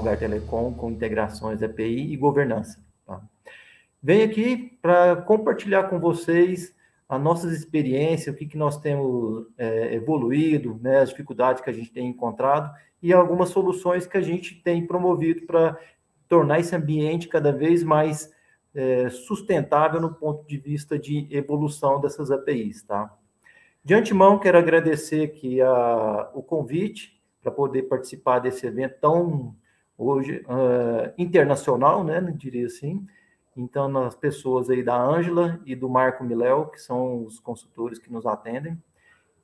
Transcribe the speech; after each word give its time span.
Algar 0.00 0.18
Telecom 0.18 0.72
com 0.72 0.90
integrações 0.90 1.62
API 1.62 2.12
e 2.12 2.16
governança. 2.16 2.82
Tá? 3.06 3.20
Venho 4.02 4.24
aqui 4.24 4.78
para 4.80 5.16
compartilhar 5.16 5.84
com 5.84 6.00
vocês 6.00 6.74
as 7.08 7.20
nossas 7.20 7.52
experiências, 7.52 8.34
o 8.34 8.38
que, 8.38 8.46
que 8.46 8.56
nós 8.56 8.78
temos 8.78 9.46
é, 9.58 9.94
evoluído, 9.94 10.78
né, 10.80 11.00
as 11.00 11.10
dificuldades 11.10 11.62
que 11.62 11.68
a 11.68 11.72
gente 11.72 11.92
tem 11.92 12.08
encontrado 12.08 12.72
e 13.02 13.12
algumas 13.12 13.50
soluções 13.50 14.06
que 14.06 14.16
a 14.16 14.20
gente 14.20 14.54
tem 14.62 14.86
promovido 14.86 15.44
para 15.44 15.78
tornar 16.28 16.60
esse 16.60 16.74
ambiente 16.74 17.28
cada 17.28 17.52
vez 17.52 17.82
mais 17.82 18.32
é, 18.74 19.10
sustentável 19.10 20.00
no 20.00 20.14
ponto 20.14 20.46
de 20.46 20.56
vista 20.56 20.98
de 20.98 21.26
evolução 21.30 22.00
dessas 22.00 22.30
APIs, 22.30 22.84
tá? 22.84 23.12
De 23.84 23.94
antemão, 23.94 24.38
quero 24.38 24.58
agradecer 24.58 25.24
aqui 25.24 25.60
a, 25.60 26.30
o 26.34 26.42
convite 26.42 27.20
para 27.42 27.50
poder 27.50 27.84
participar 27.84 28.38
desse 28.38 28.66
evento 28.66 28.96
tão 29.00 29.56
hoje 30.00 30.44
uh, 30.48 31.12
internacional, 31.18 32.02
né, 32.02 32.20
diria 32.34 32.66
assim. 32.66 33.06
Então, 33.56 33.88
nas 33.88 34.14
pessoas 34.14 34.70
aí 34.70 34.82
da 34.82 34.96
Ângela 34.96 35.60
e 35.66 35.74
do 35.74 35.88
Marco 35.88 36.24
Miléo, 36.24 36.66
que 36.66 36.80
são 36.80 37.24
os 37.24 37.38
consultores 37.38 37.98
que 37.98 38.10
nos 38.10 38.24
atendem. 38.24 38.80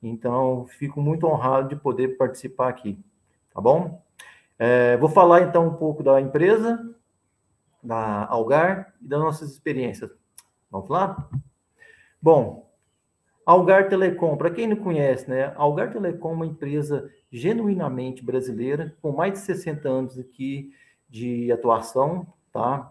Então, 0.01 0.65
fico 0.67 0.99
muito 0.99 1.27
honrado 1.27 1.69
de 1.69 1.75
poder 1.75 2.17
participar 2.17 2.69
aqui, 2.69 2.99
tá 3.53 3.61
bom? 3.61 4.01
É, 4.57 4.97
vou 4.97 5.09
falar 5.09 5.41
então 5.41 5.67
um 5.67 5.73
pouco 5.75 6.01
da 6.01 6.19
empresa, 6.19 6.95
da 7.83 8.25
Algar 8.25 8.93
e 9.01 9.07
das 9.07 9.19
nossas 9.19 9.51
experiências. 9.51 10.09
Vamos 10.71 10.89
lá? 10.89 11.29
Bom, 12.21 12.67
Algar 13.45 13.87
Telecom, 13.87 14.35
para 14.35 14.49
quem 14.49 14.67
não 14.67 14.77
conhece, 14.77 15.29
né? 15.29 15.53
Algar 15.55 15.91
Telecom 15.91 16.31
é 16.31 16.33
uma 16.33 16.45
empresa 16.45 17.09
genuinamente 17.31 18.23
brasileira, 18.23 18.95
com 19.01 19.11
mais 19.11 19.33
de 19.33 19.39
60 19.39 19.87
anos 19.87 20.19
aqui 20.19 20.71
de 21.09 21.51
atuação, 21.51 22.27
tá? 22.51 22.89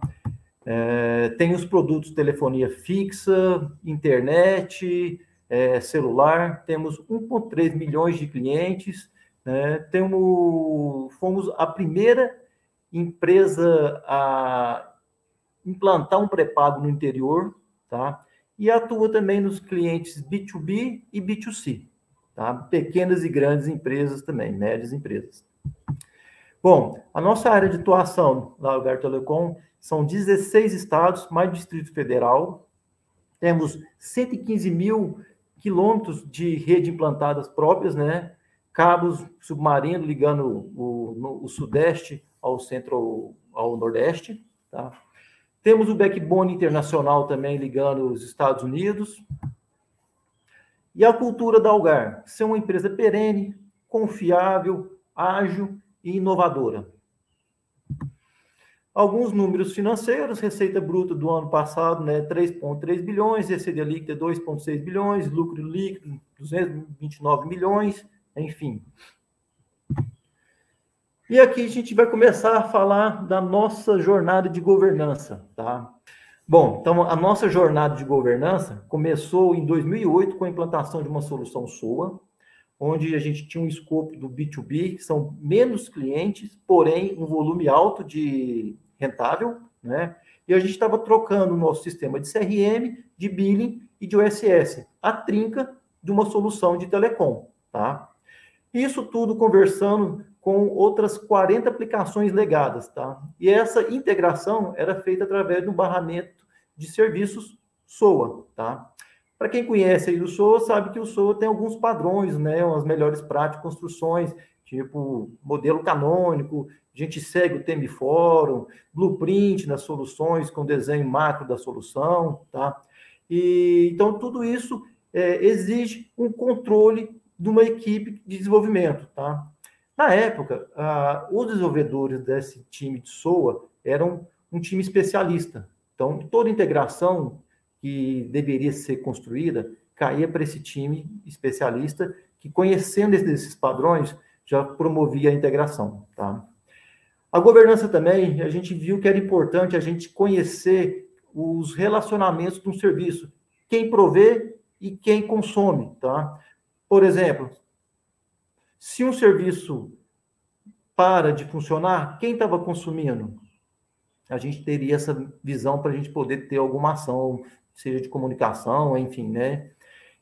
É, 0.65 1.29
tem 1.39 1.55
os 1.55 1.65
produtos 1.65 2.11
telefonia 2.11 2.69
fixa, 2.69 3.70
internet, 3.84 5.20
é, 5.48 5.81
celular, 5.81 6.64
temos 6.67 7.01
1,3 7.09 7.75
milhões 7.75 8.19
de 8.19 8.27
clientes, 8.27 9.09
né? 9.45 9.79
temos, 9.92 11.14
fomos 11.20 11.48
a 11.57 11.67
primeira 11.67 12.37
empresa 12.92 14.03
a 14.07 14.92
implantar 15.64 16.20
um 16.20 16.29
pré-pago 16.29 16.83
no 16.83 16.91
interior, 16.91 17.55
tá? 17.89 18.25
e 18.59 18.70
atua 18.70 19.11
também 19.11 19.41
nos 19.41 19.61
clientes 19.61 20.20
B2B 20.20 21.03
e 21.12 21.20
B2C, 21.20 21.87
tá? 22.37 22.55
Pequenas 22.55 23.25
e 23.25 23.29
grandes 23.29 23.67
empresas 23.67 24.23
também, 24.23 24.53
médias 24.53 24.92
empresas. 24.92 25.45
Bom, 26.62 27.03
a 27.15 27.20
nossa 27.20 27.51
área 27.51 27.69
de 27.69 27.77
atuação 27.77 28.55
na 28.61 28.73
Algar 28.73 29.01
Telecom 29.01 29.56
são 29.81 30.05
16 30.05 30.75
estados, 30.75 31.29
mais 31.31 31.51
Distrito 31.53 31.92
Federal. 31.95 32.69
Temos 33.41 33.79
115 33.98 34.70
mil 34.70 35.20
quilômetros 35.59 36.29
de 36.31 36.57
rede 36.57 36.91
implantadas 36.91 37.48
próprias, 37.48 37.95
né? 37.95 38.33
Cabos 38.73 39.25
submarinos 39.41 40.07
ligando 40.07 40.73
o, 40.77 41.17
o, 41.17 41.45
o 41.45 41.48
sudeste 41.48 42.23
ao 42.42 42.59
centro, 42.59 43.34
ao 43.53 43.77
nordeste, 43.77 44.45
tá? 44.70 44.92
Temos 45.62 45.89
o 45.89 45.95
backbone 45.95 46.53
internacional 46.53 47.27
também 47.27 47.57
ligando 47.57 48.12
os 48.12 48.23
Estados 48.23 48.62
Unidos. 48.62 49.25
E 50.97 51.05
a 51.05 51.12
cultura 51.12 51.61
da 51.61 51.69
Algar, 51.69 52.22
ser 52.25 52.44
uma 52.44 52.56
empresa 52.56 52.89
perene, 52.89 53.55
confiável, 53.86 54.98
ágil 55.14 55.79
e 56.02 56.17
inovadora. 56.17 56.90
Alguns 58.95 59.30
números 59.30 59.74
financeiros, 59.74 60.40
receita 60.40 60.80
bruta 60.80 61.14
do 61.14 61.29
ano 61.29 61.51
passado, 61.51 62.02
né, 62.02 62.23
3,3 62.23 63.02
bilhões, 63.02 63.51
receita 63.51 63.84
líquida 63.84 64.17
2,6 64.17 64.83
bilhões, 64.83 65.30
lucro 65.30 65.62
líquido 65.62 66.18
229 66.39 67.46
milhões, 67.46 68.07
enfim. 68.34 68.83
E 71.28 71.39
aqui 71.39 71.67
a 71.67 71.68
gente 71.68 71.95
vai 71.95 72.11
começar 72.11 72.57
a 72.57 72.63
falar 72.63 73.27
da 73.27 73.39
nossa 73.39 73.98
jornada 73.98 74.48
de 74.48 74.63
governança, 74.63 75.46
tá? 75.55 75.92
Bom, 76.48 76.79
então 76.80 77.02
a 77.02 77.17
nossa 77.17 77.48
jornada 77.48 77.96
de 77.96 78.05
governança 78.05 78.84
começou 78.89 79.52
em 79.57 79.67
2008 79.67 80.36
com 80.36 80.45
a 80.45 80.48
implantação 80.48 81.02
de 81.02 81.08
uma 81.08 81.20
solução 81.20 81.67
SOA, 81.67 82.20
onde 82.79 83.17
a 83.17 83.18
gente 83.18 83.48
tinha 83.48 83.64
um 83.64 83.67
escopo 83.67 84.17
do 84.17 84.30
B2B, 84.30 84.96
que 84.96 85.02
são 85.02 85.36
menos 85.40 85.89
clientes, 85.89 86.57
porém 86.64 87.17
um 87.18 87.27
volume 87.27 87.68
alto 87.68 88.05
de 88.05 88.79
rentável, 88.96 89.57
né? 89.83 90.14
E 90.46 90.55
a 90.55 90.61
gente 90.61 90.70
estava 90.70 90.96
trocando 91.01 91.52
o 91.52 91.57
nosso 91.57 91.83
sistema 91.83 92.20
de 92.20 92.33
CRM, 92.33 92.96
de 93.18 93.28
billing 93.28 93.83
e 94.01 94.07
de 94.07 94.17
OSS, 94.17 94.86
a 95.02 95.13
trinca 95.13 95.77
de 96.01 96.13
uma 96.13 96.27
solução 96.27 96.78
de 96.78 96.86
telecom, 96.86 97.51
tá? 97.73 98.08
Isso 98.73 99.02
tudo 99.02 99.34
conversando 99.34 100.24
com 100.46 100.68
outras 100.68 101.18
40 101.18 101.68
aplicações 101.68 102.33
legadas, 102.33 102.86
tá? 102.86 103.20
E 103.40 103.51
essa 103.51 103.92
integração 103.92 104.73
era 104.77 105.02
feita 105.02 105.24
através 105.24 105.64
do 105.64 105.73
barramento 105.73 106.46
de 106.77 106.86
serviços 106.86 107.58
SOA, 107.84 108.46
tá? 108.55 108.92
Para 109.36 109.48
quem 109.48 109.67
conhece 109.67 110.11
aí 110.11 110.23
o 110.23 110.29
SOA, 110.29 110.61
sabe 110.61 110.90
que 110.90 111.01
o 111.01 111.05
SOA 111.05 111.36
tem 111.36 111.48
alguns 111.48 111.74
padrões, 111.74 112.39
né? 112.39 112.64
As 112.64 112.84
melhores 112.84 113.20
práticas, 113.20 113.61
construções, 113.61 114.33
tipo 114.64 115.33
modelo 115.42 115.83
canônico, 115.83 116.68
a 116.95 116.96
gente 116.96 117.20
segue 117.20 117.57
o 117.57 117.64
TM 117.64 117.89
Fórum, 117.89 118.67
blueprint 118.95 119.67
nas 119.67 119.83
soluções 119.83 120.48
com 120.48 120.64
desenho 120.64 121.08
macro 121.11 121.48
da 121.48 121.58
solução, 121.58 122.42
tá? 122.52 122.80
E 123.28 123.90
então 123.92 124.17
tudo 124.17 124.45
isso 124.45 124.80
é, 125.13 125.45
exige 125.45 126.13
um 126.17 126.30
controle 126.30 127.20
de 127.36 127.48
uma 127.48 127.64
equipe 127.64 128.23
de 128.25 128.38
desenvolvimento, 128.38 129.08
tá? 129.08 129.44
Na 129.96 130.12
época, 130.12 130.69
ah, 130.76 131.26
os 131.31 131.46
desenvolvedores 131.46 132.23
desse 132.23 132.62
time 132.70 133.00
de 133.00 133.08
SOA 133.08 133.64
eram 133.84 134.26
um 134.52 134.61
time 134.61 134.82
especialista. 134.82 135.69
Então, 135.94 136.19
toda 136.19 136.50
integração 136.50 137.40
que 137.81 138.29
deveria 138.31 138.73
ser 138.73 138.99
construída 138.99 139.70
caía 139.94 140.29
para 140.29 140.43
esse 140.43 140.61
time 140.61 141.11
especialista 141.25 142.14
que, 142.38 142.50
conhecendo 142.50 143.14
esses 143.14 143.55
padrões, 143.55 144.14
já 144.44 144.62
promovia 144.62 145.31
a 145.31 145.32
integração. 145.32 146.06
Tá? 146.14 146.44
A 147.32 147.40
governança 147.40 147.88
também, 147.88 148.43
a 148.43 148.49
gente 148.49 148.75
viu 148.75 149.00
que 149.00 149.08
era 149.08 149.19
importante 149.19 149.76
a 149.76 149.81
gente 149.81 150.11
conhecer 150.11 151.11
os 151.34 151.75
relacionamentos 151.75 152.61
de 152.61 152.69
um 152.69 152.73
serviço, 152.73 153.32
quem 153.69 153.90
provê 153.90 154.56
e 154.81 154.90
quem 154.90 155.26
consome. 155.26 155.90
Tá? 156.00 156.38
Por 156.88 157.02
exemplo, 157.02 157.50
se 158.79 159.05
um 159.05 159.12
serviço 159.12 159.93
para 160.94 161.32
de 161.32 161.44
funcionar, 161.44 162.19
quem 162.19 162.32
estava 162.32 162.59
consumindo? 162.59 163.35
A 164.29 164.38
gente 164.38 164.64
teria 164.64 164.97
essa 164.97 165.14
visão 165.43 165.81
para 165.81 165.93
a 165.93 165.94
gente 165.94 166.11
poder 166.11 166.49
ter 166.49 166.56
alguma 166.56 166.93
ação, 166.93 167.44
seja 167.75 168.00
de 168.00 168.09
comunicação, 168.09 168.97
enfim, 168.97 169.29
né? 169.29 169.70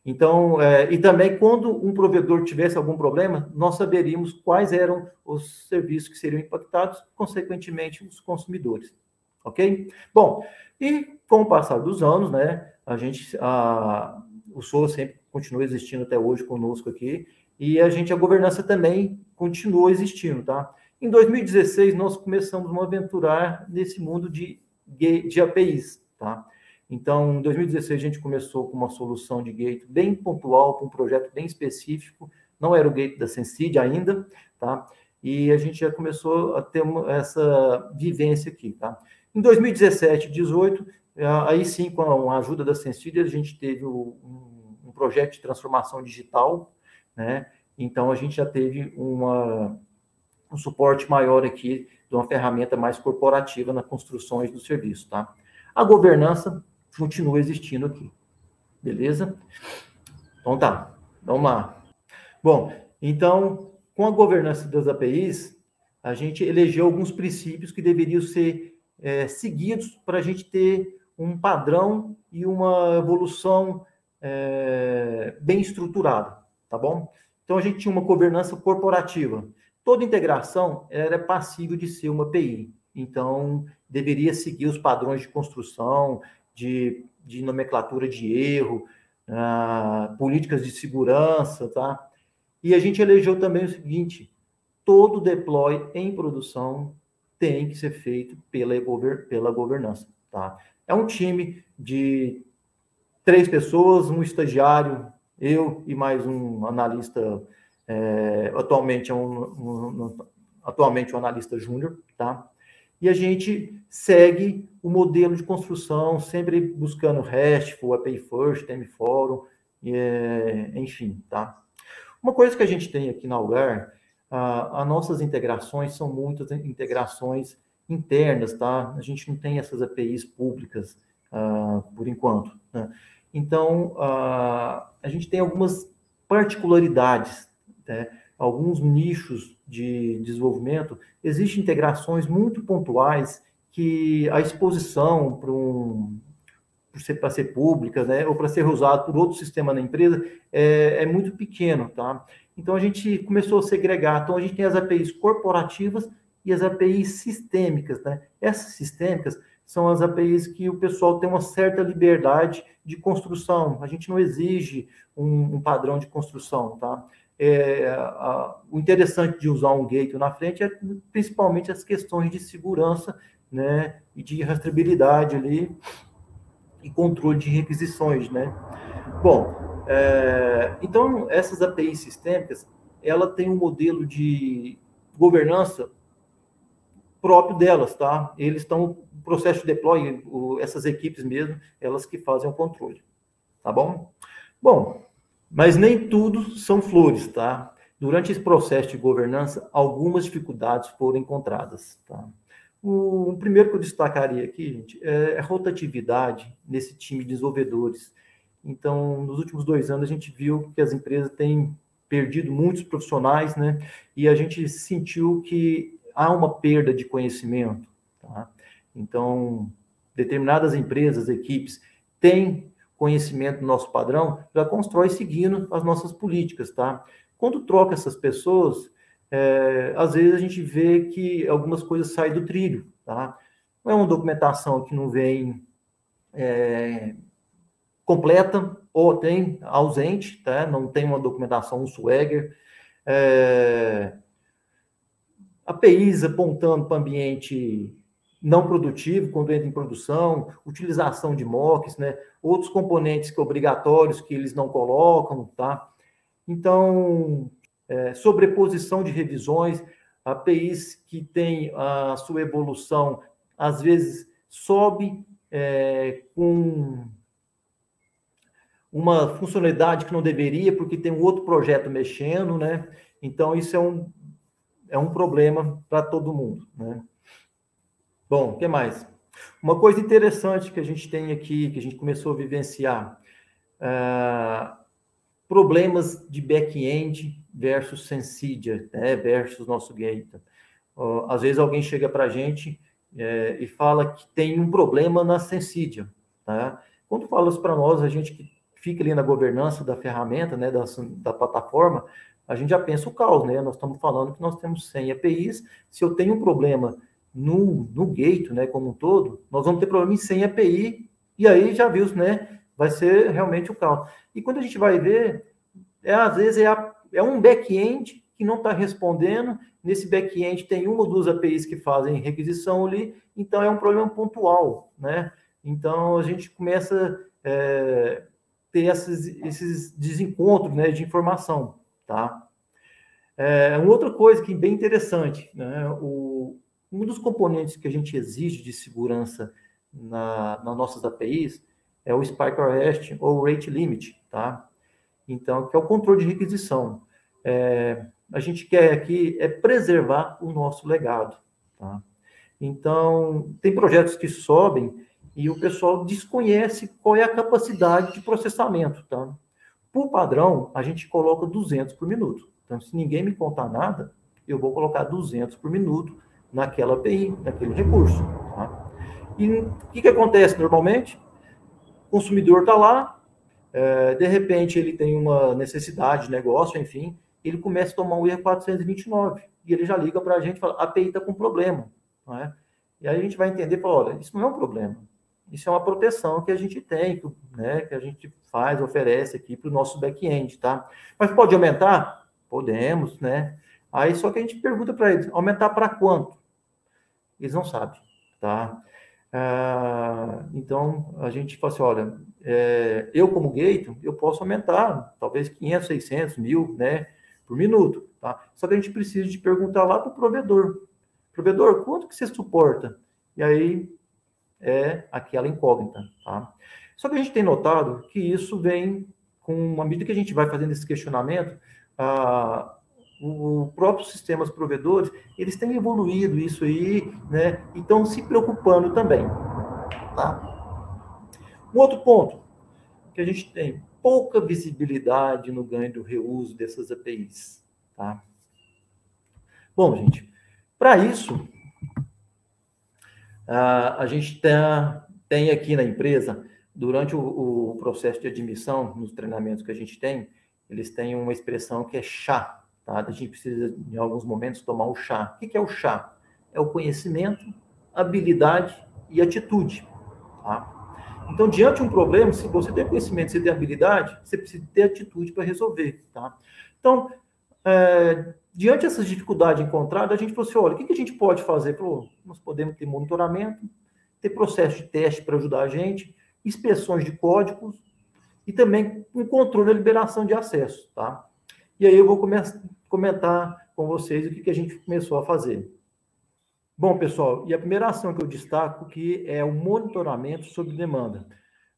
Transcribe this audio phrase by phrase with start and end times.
[0.04, 5.66] Então, é, e também quando um provedor tivesse algum problema, nós saberíamos quais eram os
[5.66, 8.94] serviços que seriam impactados, consequentemente, os consumidores.
[9.42, 9.90] Ok?
[10.12, 10.44] Bom,
[10.78, 14.22] e com o passar dos anos, né, a gente, a,
[14.52, 17.26] o SOA sempre continua existindo até hoje conosco aqui,
[17.58, 20.74] e a gente, a governança também continuou existindo, tá?
[21.00, 26.46] Em 2016, nós começamos a aventurar nesse mundo de, de APIs, tá?
[26.88, 30.90] Então, em 2016, a gente começou com uma solução de gate bem pontual, com um
[30.90, 32.30] projeto bem específico,
[32.60, 34.26] não era o gate da Sensid ainda,
[34.58, 34.86] tá?
[35.22, 38.98] E a gente já começou a ter uma, essa vivência aqui, tá?
[39.34, 40.86] Em 2017, 2018,
[41.48, 44.16] aí sim, com a ajuda da Sensid, a gente teve um,
[44.84, 46.73] um projeto de transformação digital,
[47.16, 47.46] né?
[47.76, 49.78] Então a gente já teve uma,
[50.50, 55.34] um suporte maior aqui de uma ferramenta mais corporativa nas construções do serviço, tá?
[55.74, 56.64] A governança
[56.96, 58.10] continua existindo aqui,
[58.82, 59.36] beleza?
[60.40, 61.82] Então tá, vamos lá.
[62.42, 62.72] Bom,
[63.02, 65.56] então com a governança das APIs,
[66.02, 71.38] a gente elegeu alguns princípios que deveriam ser é, seguidos para a gente ter um
[71.38, 73.86] padrão e uma evolução
[74.20, 76.36] é, bem estruturada,
[76.74, 77.12] tá bom?
[77.44, 79.46] Então a gente tinha uma governança corporativa.
[79.84, 82.74] Toda integração era passível de ser uma PI.
[82.94, 86.20] Então deveria seguir os padrões de construção,
[86.52, 88.86] de, de nomenclatura de erro,
[89.28, 92.10] uh, políticas de segurança, tá?
[92.62, 94.32] E a gente elegeu também o seguinte:
[94.84, 96.94] todo deploy em produção
[97.38, 98.74] tem que ser feito pela,
[99.28, 100.56] pela governança, tá?
[100.88, 102.42] É um time de
[103.24, 107.42] três pessoas, um estagiário, eu e mais um analista,
[107.86, 110.26] é, atualmente é um, um, um,
[110.62, 112.48] atualmente um analista júnior, tá?
[113.00, 119.44] E a gente segue o modelo de construção, sempre buscando RESTful, API First, TM Forum,
[119.84, 121.60] é, enfim, tá?
[122.22, 123.92] Uma coisa que a gente tem aqui na Algar,
[124.30, 127.56] as nossas integrações são muitas integrações
[127.88, 128.94] internas, tá?
[128.96, 130.98] A gente não tem essas APIs públicas
[131.30, 132.58] uh, por enquanto.
[132.72, 132.90] Né?
[133.34, 135.92] Então, uh, a gente tem algumas
[136.28, 137.48] particularidades,
[137.86, 138.08] né?
[138.38, 143.42] alguns nichos de desenvolvimento, existem integrações muito pontuais
[143.72, 146.18] que a exposição para um
[147.20, 151.06] para ser pública, né, ou para ser usado por outro sistema na empresa, é, é,
[151.06, 152.24] muito pequeno, tá?
[152.56, 154.22] Então a gente começou a segregar.
[154.22, 156.08] Então a gente tem as APIs corporativas
[156.44, 158.22] e as APIs sistêmicas, né?
[158.40, 163.78] Essas sistêmicas são as APIs que o pessoal tem uma certa liberdade de construção.
[163.82, 167.06] A gente não exige um, um padrão de construção, tá?
[167.38, 170.70] É, a, o interessante de usar um gateway na frente é
[171.10, 173.18] principalmente as questões de segurança,
[173.54, 175.70] né, e de rastreabilidade ali
[176.82, 178.52] e controle de requisições, né?
[179.22, 182.66] Bom, é, então essas APIs sistêmicas,
[183.00, 184.76] ela tem um modelo de
[185.16, 185.88] governança
[187.24, 188.34] próprio delas, tá?
[188.36, 190.22] Eles estão no processo de deploy,
[190.60, 193.02] essas equipes mesmo, elas que fazem o controle,
[193.62, 194.12] tá bom?
[194.60, 195.02] Bom,
[195.50, 197.74] mas nem tudo são flores, tá?
[197.98, 202.28] Durante esse processo de governança, algumas dificuldades foram encontradas, tá?
[202.82, 208.12] O, o primeiro que eu destacaria aqui, gente, é a rotatividade nesse time de desenvolvedores.
[208.62, 211.74] Então, nos últimos dois anos, a gente viu que as empresas têm
[212.06, 213.78] perdido muitos profissionais, né?
[214.14, 217.88] E a gente sentiu que há uma perda de conhecimento.
[218.20, 218.50] Tá?
[218.94, 219.70] Então,
[220.14, 221.80] determinadas empresas, equipes,
[222.20, 226.70] têm conhecimento do nosso padrão, já constrói seguindo as nossas políticas.
[226.70, 227.04] Tá?
[227.36, 228.90] Quando troca essas pessoas,
[229.30, 232.86] é, às vezes a gente vê que algumas coisas saem do trilho.
[233.04, 233.36] Tá?
[233.84, 235.66] Não é uma documentação que não vem
[236.32, 237.14] é,
[238.04, 240.66] completa ou tem ausente, tá?
[240.66, 242.56] não tem uma documentação, um swagger.
[243.04, 244.16] É,
[245.66, 247.96] APIs apontando para ambiente
[248.40, 252.18] não produtivo, quando entra em produção, utilização de mocks, né?
[252.42, 255.90] outros componentes que obrigatórios que eles não colocam, tá?
[256.46, 257.50] Então,
[257.88, 259.82] é, sobreposição de revisões,
[260.22, 263.22] APIs que tem a sua evolução,
[263.56, 267.06] às vezes sobe é, com
[268.92, 272.86] uma funcionalidade que não deveria, porque tem um outro projeto mexendo, né?
[273.22, 274.12] Então, isso é um
[274.94, 276.68] é um problema para todo mundo.
[276.76, 277.02] Né?
[278.30, 279.04] Bom, o que mais?
[279.60, 283.20] Uma coisa interessante que a gente tem aqui, que a gente começou a vivenciar,
[283.80, 284.76] uh,
[285.48, 290.32] problemas de back-end versus Sensidia, né, versus nosso gate.
[290.96, 292.80] Uh, às vezes alguém chega para a gente
[293.16, 296.08] é, e fala que tem um problema na Sensidia.
[296.44, 296.80] Tá?
[297.08, 300.70] Quando fala isso para nós, a gente que fica ali na governança da ferramenta, né,
[300.70, 300.84] da,
[301.16, 302.04] da plataforma,
[302.46, 303.60] a gente já pensa o caos, né?
[303.60, 305.64] Nós estamos falando que nós temos 100 APIs.
[305.90, 306.96] Se eu tenho um problema
[307.34, 311.48] no, no gate, né, como um todo, nós vamos ter problema em 100 API, e
[311.48, 312.60] aí já viu, né?
[312.76, 314.08] Vai ser realmente o caos.
[314.34, 315.54] E quando a gente vai ver,
[316.02, 319.58] é, às vezes é, a, é um back-end que não está respondendo.
[319.82, 324.08] Nesse back-end tem uma ou duas APIs que fazem requisição ali, então é um problema
[324.08, 325.32] pontual, né?
[325.64, 328.22] Então a gente começa a é,
[328.70, 331.76] ter esses, esses desencontros né, de informação.
[332.06, 332.46] Tá?
[333.36, 335.88] É, uma outra coisa que é bem interessante, né?
[336.00, 336.58] O,
[336.92, 339.52] um dos componentes que a gente exige de segurança
[339.92, 341.64] na, nas nossas APIs
[342.04, 344.68] é o Spike Arrest ou Rate Limit, tá?
[345.26, 347.02] Então, que é o controle de requisição.
[347.42, 351.36] É, a gente quer aqui é preservar o nosso legado,
[351.78, 352.02] tá?
[352.60, 359.04] Então, tem projetos que sobem e o pessoal desconhece qual é a capacidade de processamento,
[359.08, 359.34] tá?
[359.94, 362.48] Por padrão, a gente coloca 200 por minuto.
[362.64, 364.12] Então, se ninguém me contar nada,
[364.46, 366.18] eu vou colocar 200 por minuto
[366.52, 368.20] naquela API, naquele recurso.
[368.56, 368.90] Tá?
[369.38, 371.16] E o que, que acontece normalmente?
[372.08, 373.22] O consumidor está lá,
[373.72, 378.26] é, de repente ele tem uma necessidade de negócio, enfim, ele começa a tomar um
[378.26, 381.32] erro 429 e ele já liga para a gente e fala: a API está com
[381.32, 381.88] problema.
[382.26, 382.52] Não é?
[383.00, 384.96] E aí a gente vai entender, fala, olha, isso não é um problema.
[385.54, 387.22] Isso é uma proteção que a gente tem,
[387.56, 390.88] né, que a gente faz, oferece aqui para o nosso back-end, tá?
[391.16, 392.26] Mas pode aumentar?
[392.48, 393.56] Podemos, né?
[393.92, 396.36] Aí só que a gente pergunta para eles, aumentar para quanto?
[397.38, 398.00] Eles não sabem,
[398.40, 398.82] tá?
[399.32, 405.48] Ah, então, a gente fala assim, olha, é, eu como gate, eu posso aumentar, talvez
[405.48, 407.06] 500, 600, mil, né,
[407.46, 408.42] por minuto, tá?
[408.56, 410.88] Só que a gente precisa de perguntar lá para o provedor,
[411.32, 412.98] provedor, quanto que você suporta?
[413.36, 413.88] E aí
[414.60, 416.52] é aquela incógnita, tá?
[416.96, 419.08] Só que a gente tem notado que isso vem
[419.40, 421.58] com, à medida que a gente vai fazendo esse questionamento,
[421.98, 422.76] ah,
[423.20, 427.62] o próprio sistemas provedores, eles têm evoluído isso aí, né?
[427.74, 429.26] E estão se preocupando também,
[430.16, 430.50] tá?
[431.74, 432.42] Um outro ponto
[433.14, 437.64] que a gente tem pouca visibilidade no ganho do reuso dessas APIs,
[437.96, 438.22] tá?
[439.76, 440.32] Bom, gente,
[440.78, 441.48] para isso,
[443.46, 444.52] a gente tem,
[445.28, 449.98] tem aqui na empresa, durante o, o, processo de admissão, nos treinamentos que a gente
[449.98, 450.28] tem,
[450.68, 453.04] eles têm uma expressão que é chá, tá?
[453.06, 455.36] A gente precisa, em alguns momentos, tomar o chá.
[455.36, 456.16] O que é o chá?
[456.52, 457.44] É o conhecimento,
[457.94, 458.74] habilidade
[459.10, 459.86] e atitude,
[460.42, 460.70] tá?
[461.30, 464.82] Então, diante de um problema, se você tem conhecimento, você tem habilidade, você precisa ter
[464.82, 466.36] atitude para resolver, tá?
[466.80, 467.10] Então,
[467.64, 471.12] é, diante dessas dificuldades encontradas, a gente falou assim, olha, o que, que a gente
[471.12, 471.76] pode fazer?
[471.76, 473.68] Falou, nós podemos ter monitoramento,
[474.20, 477.76] ter processo de teste para ajudar a gente, inspeções de códigos
[478.46, 481.26] e também um controle da liberação de acesso, tá?
[481.80, 482.20] E aí eu vou
[482.88, 485.68] comentar com vocês o que, que a gente começou a fazer.
[486.76, 491.26] Bom, pessoal, e a primeira ação que eu destaco que é o monitoramento sob demanda.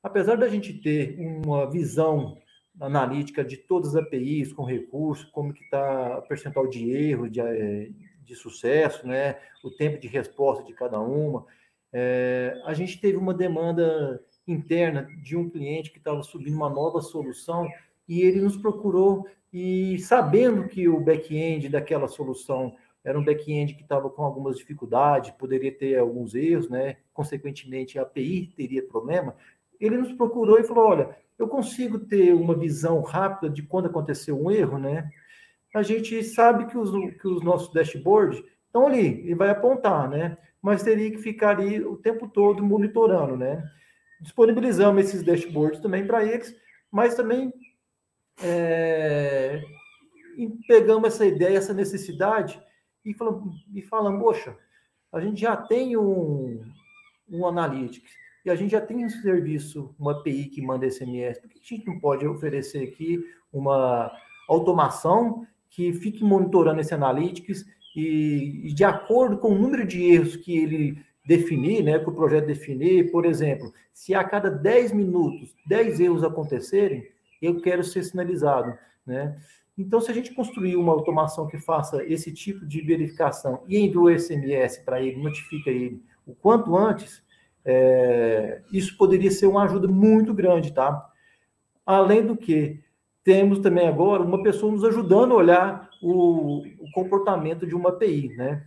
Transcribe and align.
Apesar 0.03 0.37
da 0.37 0.49
gente 0.49 0.75
ter 0.75 1.17
uma 1.19 1.71
visão 1.71 2.37
analítica 2.81 3.45
de 3.45 3.57
todas 3.57 3.95
as 3.95 4.03
APIs 4.03 4.53
com 4.53 4.65
recurso, 4.65 5.31
como 5.33 5.53
que 5.53 5.65
está 5.65 6.19
o 6.19 6.23
percentual 6.23 6.69
de 6.69 6.91
erro, 6.91 7.29
de, 7.29 7.41
eh, 7.41 7.91
de 8.23 8.35
sucesso, 8.35 9.07
né? 9.07 9.37
o 9.65 9.71
tempo 9.71 9.99
de 9.99 10.09
resposta 10.09 10.65
de 10.65 10.73
cada 10.73 11.01
uma, 11.01 11.45
é, 11.93 12.61
a 12.65 12.75
gente 12.75 13.01
teve 13.01 13.17
uma 13.17 13.33
demanda 13.33 14.23
interna 14.47 15.09
de 15.23 15.37
um 15.37 15.49
cliente 15.49 15.91
que 15.91 15.99
estava 15.99 16.23
subindo 16.23 16.55
uma 16.55 16.69
nova 16.69 17.01
solução 17.01 17.67
e 18.09 18.21
ele 18.21 18.41
nos 18.41 18.57
procurou 18.57 19.27
e 19.53 19.99
sabendo 20.01 20.69
que 20.69 20.89
o 20.89 21.01
back-end 21.01 21.69
daquela 21.69 22.07
solução 22.07 22.77
era 23.03 23.19
um 23.19 23.25
back-end 23.25 23.75
que 23.75 23.83
estava 23.83 24.11
com 24.11 24.23
algumas 24.23 24.57
dificuldades, 24.57 25.31
poderia 25.31 25.73
ter 25.73 25.97
alguns 25.97 26.35
erros, 26.35 26.69
né? 26.69 26.97
Consequentemente, 27.15 27.99
a 27.99 28.03
API 28.03 28.53
teria 28.57 28.83
problema. 28.83 29.37
Ele 29.81 29.97
nos 29.97 30.13
procurou 30.13 30.59
e 30.59 30.65
falou: 30.65 30.87
olha, 30.89 31.17
eu 31.39 31.49
consigo 31.49 31.99
ter 31.99 32.33
uma 32.33 32.55
visão 32.55 33.03
rápida 33.03 33.51
de 33.51 33.63
quando 33.63 33.87
aconteceu 33.87 34.41
um 34.41 34.51
erro, 34.51 34.79
né? 34.79 35.11
A 35.75 35.83
gente 35.83 36.23
sabe 36.25 36.67
que 36.67 36.79
os, 36.79 36.91
que 37.21 37.29
os 37.29 37.43
nossos 37.43 37.73
dashboards 37.73 38.43
estão 38.67 38.87
ali, 38.87 39.29
e 39.29 39.35
vai 39.35 39.51
apontar, 39.51 40.09
né? 40.09 40.39
Mas 40.63 40.83
teria 40.83 41.11
que 41.11 41.19
ficar 41.19 41.51
ali 41.51 41.85
o 41.85 41.97
tempo 41.97 42.29
todo 42.29 42.65
monitorando, 42.65 43.37
né? 43.37 43.63
Disponibilizamos 44.21 45.05
esses 45.05 45.23
dashboards 45.23 45.81
também 45.81 46.07
para 46.07 46.25
eles, 46.25 46.57
mas 46.91 47.15
também 47.15 47.53
é, 48.43 49.63
pegamos 50.67 51.09
essa 51.09 51.27
ideia, 51.27 51.59
essa 51.59 51.75
necessidade 51.75 52.61
e 53.05 53.13
falamos, 53.13 53.67
e 53.75 53.83
falamos, 53.83 54.21
poxa, 54.21 54.57
a 55.13 55.21
gente 55.21 55.41
já 55.41 55.57
tem 55.57 55.97
um, 55.97 56.65
um 57.29 57.47
Analytics 57.47 58.13
e 58.47 58.51
a 58.51 58.55
gente 58.55 58.71
já 58.71 58.81
tem 58.81 59.05
um 59.05 59.11
serviço, 59.11 59.93
uma 59.99 60.13
API 60.13 60.45
que 60.45 60.63
manda 60.63 60.89
SMS, 60.89 61.41
por 61.41 61.51
que 61.51 61.59
a 61.61 61.77
gente 61.77 61.87
não 61.87 61.99
pode 61.99 62.25
oferecer 62.25 62.85
aqui 62.85 63.19
uma 63.53 64.13
automação 64.49 65.45
que 65.69 65.93
fique 65.93 66.23
monitorando 66.23 66.81
esse 66.81 66.95
Analytics 66.95 67.67
e, 67.97 68.69
e 68.69 68.73
de 68.73 68.85
acordo 68.85 69.37
com 69.37 69.49
o 69.49 69.59
número 69.59 69.85
de 69.85 70.01
erros 70.01 70.37
que 70.37 70.57
ele 70.57 71.05
definir, 71.27 71.83
né, 71.83 71.99
que 71.99 72.09
o 72.09 72.15
projeto 72.15 72.47
definir, 72.47 73.11
por 73.11 73.27
exemplo, 73.27 73.75
se 73.93 74.15
a 74.15 74.23
cada 74.23 74.49
10 74.49 74.93
minutos 74.93 75.53
10 75.67 75.99
erros 75.99 76.23
acontecerem, 76.23 77.05
eu 77.43 77.61
quero 77.61 77.83
ser 77.83 78.05
sinalizado, 78.05 78.79
né? 79.05 79.37
Então, 79.77 80.01
se 80.01 80.11
a 80.11 80.15
gente 80.15 80.33
construir 80.33 80.77
uma 80.77 80.93
automação 80.93 81.49
que 81.49 81.59
faça 81.59 82.03
esse 82.05 82.33
tipo 82.33 82.65
de 82.65 82.81
verificação 82.81 83.63
e 83.67 83.77
envia 83.77 84.01
o 84.01 84.19
SMS 84.19 84.79
para 84.79 85.03
ele, 85.03 85.21
notifica 85.21 85.69
ele 85.69 86.01
o 86.25 86.35
quanto 86.35 86.75
antes, 86.77 87.23
é, 87.69 88.63
isso 88.73 88.97
poderia 88.97 89.31
ser 89.31 89.49
uma 89.49 89.65
ajuda 89.65 89.89
muito 89.89 90.33
grande, 90.33 90.73
tá? 90.73 91.11
Além 91.85 92.25
do 92.25 92.37
que, 92.37 92.81
temos 93.25 93.59
também 93.59 93.89
agora 93.89 94.23
uma 94.23 94.41
pessoa 94.41 94.71
nos 94.71 94.85
ajudando 94.85 95.33
a 95.33 95.37
olhar 95.37 95.91
o, 96.01 96.59
o 96.79 96.91
comportamento 96.93 97.67
de 97.67 97.75
uma 97.75 97.89
API, 97.89 98.29
né? 98.37 98.65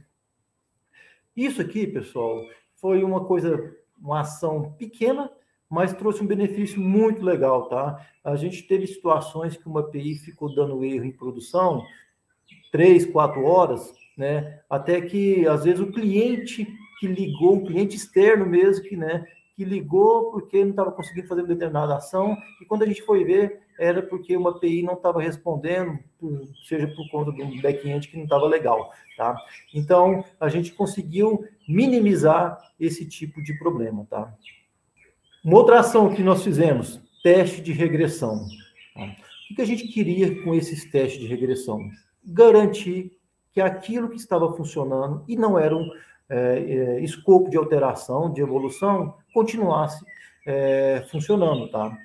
Isso 1.33 1.61
aqui, 1.61 1.87
pessoal, 1.87 2.43
foi 2.75 3.01
uma 3.01 3.23
coisa, 3.23 3.73
uma 3.97 4.19
ação 4.19 4.73
pequena, 4.77 5.31
mas 5.69 5.93
trouxe 5.93 6.21
um 6.21 6.27
benefício 6.27 6.81
muito 6.81 7.23
legal, 7.23 7.69
tá? 7.69 8.05
A 8.21 8.35
gente 8.35 8.63
teve 8.63 8.85
situações 8.85 9.55
que 9.55 9.65
uma 9.65 9.79
API 9.79 10.15
ficou 10.15 10.53
dando 10.53 10.83
erro 10.83 11.05
em 11.05 11.11
produção, 11.11 11.85
três, 12.69 13.05
quatro 13.05 13.45
horas, 13.45 13.93
né? 14.17 14.59
Até 14.69 14.99
que, 14.99 15.47
às 15.47 15.63
vezes, 15.63 15.79
o 15.79 15.89
cliente 15.89 16.67
que 16.99 17.07
ligou, 17.07 17.55
um 17.55 17.65
cliente 17.65 17.95
externo 17.95 18.45
mesmo, 18.45 18.83
que, 18.83 18.97
né, 18.97 19.25
que 19.55 19.63
ligou 19.63 20.31
porque 20.31 20.63
não 20.63 20.71
estava 20.71 20.91
conseguindo 20.91 21.27
fazer 21.27 21.41
uma 21.41 21.47
determinada 21.47 21.95
ação, 21.95 22.37
e 22.61 22.65
quando 22.65 22.83
a 22.83 22.85
gente 22.85 23.01
foi 23.01 23.23
ver, 23.23 23.61
era 23.79 24.01
porque 24.01 24.35
uma 24.35 24.51
API 24.51 24.83
não 24.83 24.93
estava 24.93 25.21
respondendo, 25.21 25.97
seja 26.67 26.87
por 26.87 27.09
conta 27.09 27.31
de 27.31 27.41
um 27.41 27.61
back-end 27.61 28.07
que 28.07 28.17
não 28.17 28.25
estava 28.25 28.45
legal, 28.45 28.91
tá? 29.15 29.35
Então, 29.73 30.23
a 30.39 30.49
gente 30.49 30.73
conseguiu 30.73 31.45
minimizar 31.67 32.57
esse 32.79 33.05
tipo 33.05 33.41
de 33.41 33.57
problema, 33.57 34.05
tá? 34.09 34.33
Uma 35.43 35.57
outra 35.57 35.79
ação 35.79 36.13
que 36.13 36.21
nós 36.21 36.43
fizemos, 36.43 37.01
teste 37.23 37.61
de 37.61 37.71
regressão. 37.71 38.45
O 39.49 39.55
que 39.55 39.61
a 39.61 39.65
gente 39.65 39.87
queria 39.87 40.43
com 40.43 40.53
esses 40.53 40.83
testes 40.91 41.19
de 41.21 41.27
regressão? 41.27 41.89
Garantir 42.25 43.17
que 43.51 43.61
aquilo 43.61 44.09
que 44.09 44.17
estava 44.17 44.53
funcionando 44.53 45.23
e 45.27 45.35
não 45.35 45.57
era 45.57 45.75
um 45.75 45.89
é, 46.29 46.59
é, 46.59 47.01
escopo 47.01 47.49
de 47.49 47.57
alteração, 47.57 48.31
de 48.31 48.41
evolução, 48.41 49.15
continuasse 49.33 50.05
é, 50.45 51.05
funcionando, 51.09 51.69
tá? 51.69 51.97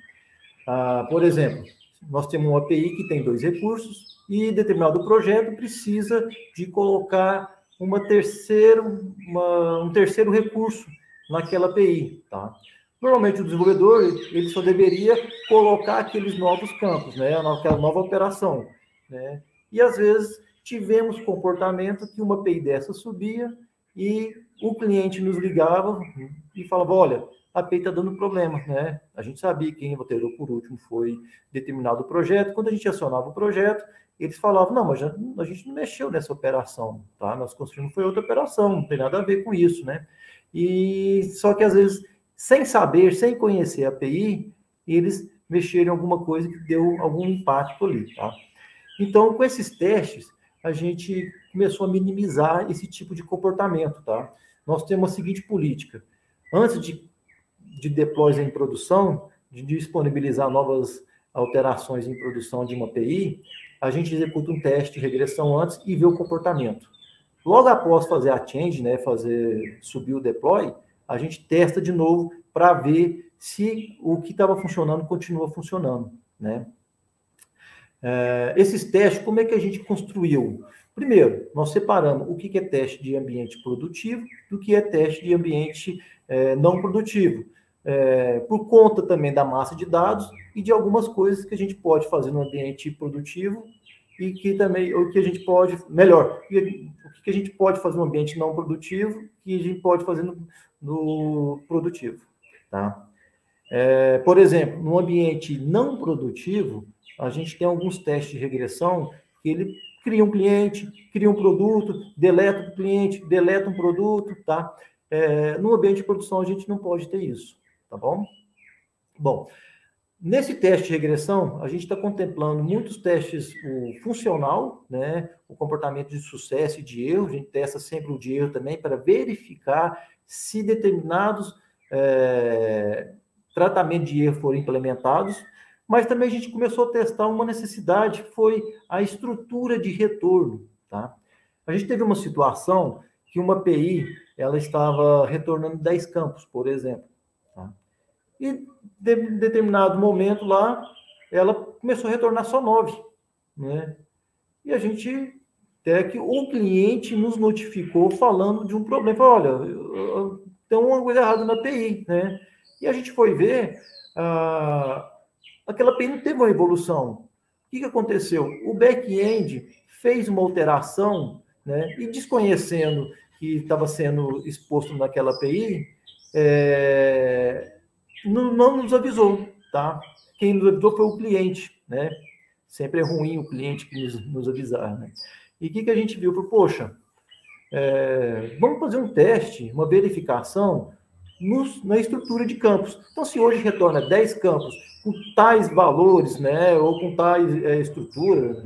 Ah, 0.67 1.05
por 1.09 1.23
exemplo, 1.23 1.63
nós 2.09 2.27
temos 2.27 2.47
uma 2.47 2.59
API 2.59 2.95
que 2.95 3.07
tem 3.07 3.23
dois 3.23 3.43
recursos 3.43 4.17
e 4.29 4.51
determinado 4.51 5.05
projeto 5.05 5.55
precisa 5.55 6.27
de 6.55 6.65
colocar 6.67 7.63
uma 7.79 8.07
terceiro, 8.07 9.13
uma, 9.27 9.83
um 9.83 9.91
terceiro 9.91 10.31
recurso 10.31 10.85
naquela 11.29 11.67
API, 11.67 12.23
tá? 12.29 12.53
Normalmente 13.01 13.41
o 13.41 13.43
desenvolvedor 13.43 14.03
ele 14.03 14.49
só 14.49 14.61
deveria 14.61 15.15
colocar 15.47 15.99
aqueles 15.99 16.39
novos 16.39 16.71
campos, 16.79 17.15
né, 17.15 17.35
aquela 17.35 17.77
nova 17.77 17.99
operação, 17.99 18.65
né? 19.09 19.43
E 19.71 19.81
às 19.81 19.97
vezes 19.97 20.39
tivemos 20.63 21.19
comportamento 21.21 22.07
que 22.07 22.21
uma 22.21 22.35
API 22.39 22.59
dessa 22.59 22.93
subia 22.93 23.55
e 23.95 24.35
o 24.61 24.75
cliente 24.75 25.21
nos 25.21 25.37
ligava 25.37 25.99
e 26.55 26.63
falava, 26.65 26.93
olha, 26.93 27.27
a 27.53 27.59
API 27.61 27.77
está 27.77 27.91
dando 27.91 28.17
problema, 28.17 28.61
né? 28.67 28.99
A 29.15 29.21
gente 29.21 29.39
sabia 29.39 29.71
que 29.71 29.79
quem 29.79 29.95
alterou 29.95 30.31
por 30.31 30.51
último 30.51 30.77
foi 30.77 31.17
determinado 31.51 32.03
projeto. 32.03 32.53
Quando 32.53 32.67
a 32.67 32.71
gente 32.71 32.87
acionava 32.87 33.29
o 33.29 33.33
projeto, 33.33 33.85
eles 34.19 34.37
falavam, 34.37 34.73
não, 34.73 34.85
mas 34.85 35.01
a 35.01 35.43
gente 35.45 35.67
não 35.67 35.73
mexeu 35.73 36.11
nessa 36.11 36.33
operação, 36.33 37.05
tá? 37.17 37.35
Nós 37.35 37.53
construímos 37.53 37.93
foi 37.93 38.03
outra 38.03 38.21
operação, 38.21 38.69
não 38.69 38.87
tem 38.87 38.97
nada 38.97 39.19
a 39.19 39.23
ver 39.23 39.43
com 39.43 39.53
isso, 39.53 39.85
né? 39.85 40.05
E 40.53 41.23
só 41.35 41.53
que 41.53 41.63
às 41.63 41.73
vezes, 41.73 42.03
sem 42.35 42.65
saber, 42.65 43.13
sem 43.13 43.37
conhecer 43.37 43.85
a 43.85 43.89
API, 43.89 44.53
eles 44.87 45.29
mexeram 45.49 45.87
em 45.93 45.97
alguma 45.97 46.23
coisa 46.23 46.49
que 46.49 46.57
deu 46.59 47.01
algum 47.01 47.25
impacto 47.25 47.85
ali, 47.85 48.13
tá? 48.15 48.33
Então, 48.99 49.33
com 49.33 49.43
esses 49.43 49.77
testes, 49.77 50.27
a 50.65 50.71
gente 50.71 51.31
começou 51.51 51.85
a 51.85 51.91
minimizar 51.91 52.71
esse 52.71 52.87
tipo 52.87 53.13
de 53.13 53.21
comportamento, 53.21 54.01
tá? 54.01 54.33
Nós 54.65 54.83
temos 54.83 55.11
a 55.11 55.13
seguinte 55.13 55.43
política: 55.43 56.03
antes 56.51 56.81
de, 56.81 57.07
de 57.59 57.87
deploy 57.87 58.33
em 58.41 58.49
produção, 58.49 59.29
de 59.51 59.61
disponibilizar 59.61 60.49
novas 60.49 61.05
alterações 61.31 62.07
em 62.07 62.17
produção 62.17 62.65
de 62.65 62.73
uma 62.73 62.87
API, 62.87 63.43
a 63.79 63.91
gente 63.91 64.15
executa 64.15 64.51
um 64.51 64.59
teste 64.59 64.95
de 64.95 64.99
regressão 64.99 65.55
antes 65.55 65.79
e 65.85 65.95
vê 65.95 66.05
o 66.05 66.17
comportamento. 66.17 66.89
Logo 67.45 67.67
após 67.67 68.07
fazer 68.07 68.31
a 68.31 68.43
change, 68.43 68.81
né, 68.81 68.97
fazer 68.97 69.77
subir 69.83 70.15
o 70.15 70.19
deploy, 70.19 70.73
a 71.07 71.15
gente 71.19 71.45
testa 71.45 71.79
de 71.79 71.91
novo 71.91 72.31
para 72.51 72.73
ver 72.73 73.31
se 73.37 73.99
o 74.01 74.19
que 74.19 74.31
estava 74.31 74.59
funcionando 74.59 75.05
continua 75.05 75.47
funcionando, 75.47 76.11
né? 76.39 76.65
É, 78.07 78.53
esses 78.55 78.83
testes, 78.83 79.23
como 79.23 79.39
é 79.39 79.45
que 79.45 79.55
a 79.55 79.59
gente 79.59 79.79
construiu? 79.79 80.63
Primeiro, 80.93 81.49
nós 81.55 81.71
separamos 81.71 82.29
o 82.29 82.35
que 82.35 82.55
é 82.55 82.61
teste 82.61 83.01
de 83.01 83.15
ambiente 83.15 83.61
produtivo 83.63 84.23
do 84.47 84.59
que 84.59 84.75
é 84.75 84.81
teste 84.81 85.25
de 85.25 85.33
ambiente 85.33 85.99
é, 86.27 86.55
não 86.55 86.79
produtivo. 86.79 87.43
É, 87.83 88.41
por 88.41 88.67
conta 88.67 89.01
também 89.01 89.33
da 89.33 89.43
massa 89.43 89.75
de 89.75 89.87
dados 89.87 90.29
e 90.55 90.61
de 90.61 90.71
algumas 90.71 91.07
coisas 91.07 91.45
que 91.45 91.55
a 91.55 91.57
gente 91.57 91.73
pode 91.73 92.07
fazer 92.07 92.31
no 92.31 92.43
ambiente 92.43 92.91
produtivo 92.91 93.65
e 94.19 94.33
que 94.33 94.53
também 94.53 94.93
o 94.93 95.11
que 95.11 95.17
a 95.19 95.23
gente 95.23 95.39
pode 95.39 95.77
melhor 95.89 96.41
o 96.41 96.47
que 96.47 97.29
a 97.29 97.33
gente 97.33 97.51
pode 97.51 97.79
fazer 97.81 97.97
no 97.97 98.05
ambiente 98.05 98.39
não 98.39 98.55
produtivo 98.55 99.27
que 99.43 99.55
a 99.55 99.63
gente 99.63 99.81
pode 99.81 100.03
fazer 100.03 100.23
no, 100.23 100.47
no 100.81 101.61
produtivo 101.67 102.25
tá 102.71 103.07
é, 103.69 104.17
por 104.19 104.39
exemplo 104.39 104.81
no 104.81 104.97
ambiente 104.97 105.55
não 105.59 105.97
produtivo 105.97 106.87
a 107.19 107.29
gente 107.29 107.57
tem 107.57 107.67
alguns 107.67 107.97
testes 107.97 108.31
de 108.31 108.37
regressão 108.37 109.11
que 109.41 109.49
ele 109.49 109.75
cria 110.03 110.23
um 110.23 110.31
cliente 110.31 110.91
cria 111.11 111.29
um 111.29 111.35
produto 111.35 111.93
deleta 112.15 112.69
o 112.69 112.75
cliente 112.75 113.25
deleta 113.25 113.69
um 113.69 113.75
produto 113.75 114.35
tá? 114.45 114.75
É, 115.09 115.57
no 115.57 115.73
ambiente 115.73 115.97
de 115.97 116.03
produção 116.03 116.41
a 116.41 116.45
gente 116.45 116.67
não 116.67 116.77
pode 116.77 117.07
ter 117.07 117.21
isso 117.21 117.57
tá 117.89 117.97
bom? 117.97 118.25
Bom 119.17 119.47
Nesse 120.19 120.55
teste 120.55 120.87
de 120.87 120.93
regressão, 120.93 121.61
a 121.61 121.67
gente 121.67 121.83
está 121.83 121.95
contemplando 121.95 122.63
muitos 122.63 122.97
testes, 122.97 123.53
o 123.63 123.93
funcional, 124.01 124.83
né, 124.89 125.29
o 125.47 125.55
comportamento 125.55 126.09
de 126.09 126.19
sucesso 126.19 126.79
e 126.79 126.83
de 126.83 127.07
erro, 127.07 127.27
a 127.27 127.31
gente 127.31 127.47
testa 127.47 127.77
sempre 127.79 128.11
o 128.11 128.17
de 128.17 128.33
erro 128.33 128.51
também 128.51 128.75
para 128.75 128.95
verificar 128.95 130.07
se 130.25 130.63
determinados 130.63 131.53
é, 131.91 133.13
tratamentos 133.53 134.09
de 134.09 134.23
erro 134.23 134.41
foram 134.41 134.57
implementados, 134.57 135.45
mas 135.87 136.05
também 136.05 136.27
a 136.27 136.31
gente 136.31 136.49
começou 136.49 136.85
a 136.85 136.91
testar 136.91 137.27
uma 137.27 137.45
necessidade 137.45 138.23
que 138.23 138.31
foi 138.31 138.63
a 138.89 139.01
estrutura 139.01 139.79
de 139.79 139.91
retorno. 139.91 140.67
Tá? 140.89 141.15
A 141.65 141.73
gente 141.73 141.87
teve 141.87 142.03
uma 142.03 142.15
situação 142.15 143.01
que 143.25 143.39
uma 143.39 143.57
API 143.57 144.07
ela 144.37 144.57
estava 144.57 145.25
retornando 145.27 145.77
10 145.77 146.05
campos, 146.07 146.45
por 146.45 146.67
exemplo. 146.67 147.05
E 148.39 148.65
de 148.99 149.15
determinado 149.15 149.97
momento 149.97 150.45
lá, 150.45 150.81
ela 151.31 151.53
começou 151.53 152.09
a 152.09 152.11
retornar 152.11 152.45
só 152.45 152.61
nove, 152.61 152.93
né? 153.55 153.95
E 154.63 154.73
a 154.73 154.77
gente 154.77 155.33
até 155.85 156.03
que 156.03 156.17
o 156.17 156.49
cliente 156.49 157.15
nos 157.15 157.37
notificou 157.37 158.09
falando 158.09 158.65
de 158.65 158.75
um 158.75 158.83
problema, 158.83 159.23
olha, 159.23 159.51
tem 160.67 160.79
uma 160.79 161.01
coisa 161.01 161.19
errada 161.19 161.45
na 161.45 161.53
API, 161.53 162.03
né? 162.07 162.39
E 162.81 162.87
a 162.87 162.91
gente 162.91 163.11
foi 163.11 163.35
ver, 163.35 163.79
ah, 164.15 165.07
aquela 165.65 165.91
API 165.91 166.07
não 166.07 166.19
teve 166.19 166.35
uma 166.35 166.49
evolução. 166.49 167.11
O 167.11 167.27
que, 167.71 167.79
que 167.79 167.85
aconteceu? 167.85 168.45
O 168.65 168.73
back-end 168.73 169.67
fez 170.01 170.27
uma 170.27 170.41
alteração, 170.41 171.41
né? 171.65 171.95
E 171.97 172.07
desconhecendo 172.07 173.09
que 173.39 173.57
estava 173.57 173.87
sendo 173.87 174.47
exposto 174.47 174.95
naquela 174.95 175.31
API, 175.31 175.87
é, 176.33 177.77
não, 178.23 178.53
não 178.53 178.77
nos 178.77 178.93
avisou, 178.93 179.49
tá? 179.71 179.99
Quem 180.37 180.53
nos 180.53 180.67
avisou 180.67 180.95
foi 180.95 181.05
o 181.05 181.17
cliente, 181.17 181.71
né? 181.87 182.11
Sempre 182.67 183.01
é 183.01 183.03
ruim 183.03 183.37
o 183.37 183.47
cliente 183.47 183.87
que 183.87 184.01
nos, 184.01 184.33
nos 184.33 184.47
avisar, 184.47 184.97
né? 184.99 185.11
E 185.59 185.67
o 185.67 185.71
que, 185.71 185.83
que 185.83 185.91
a 185.91 185.95
gente 185.95 186.19
viu? 186.19 186.33
Poxa, 186.49 186.95
é, 187.71 188.57
vamos 188.59 188.79
fazer 188.79 188.97
um 188.97 189.07
teste, 189.07 189.71
uma 189.71 189.87
verificação 189.87 190.93
nos, 191.39 191.83
na 191.83 191.97
estrutura 191.97 192.45
de 192.45 192.55
campos. 192.55 192.99
Então, 193.11 193.25
se 193.25 193.39
hoje 193.39 193.61
retorna 193.61 194.01
10 194.01 194.35
campos 194.35 194.75
com 195.03 195.13
tais 195.35 195.73
valores, 195.73 196.39
né, 196.39 196.75
ou 196.77 196.99
com 196.99 197.15
tais 197.15 197.63
é, 197.63 197.79
estrutura, 197.79 198.65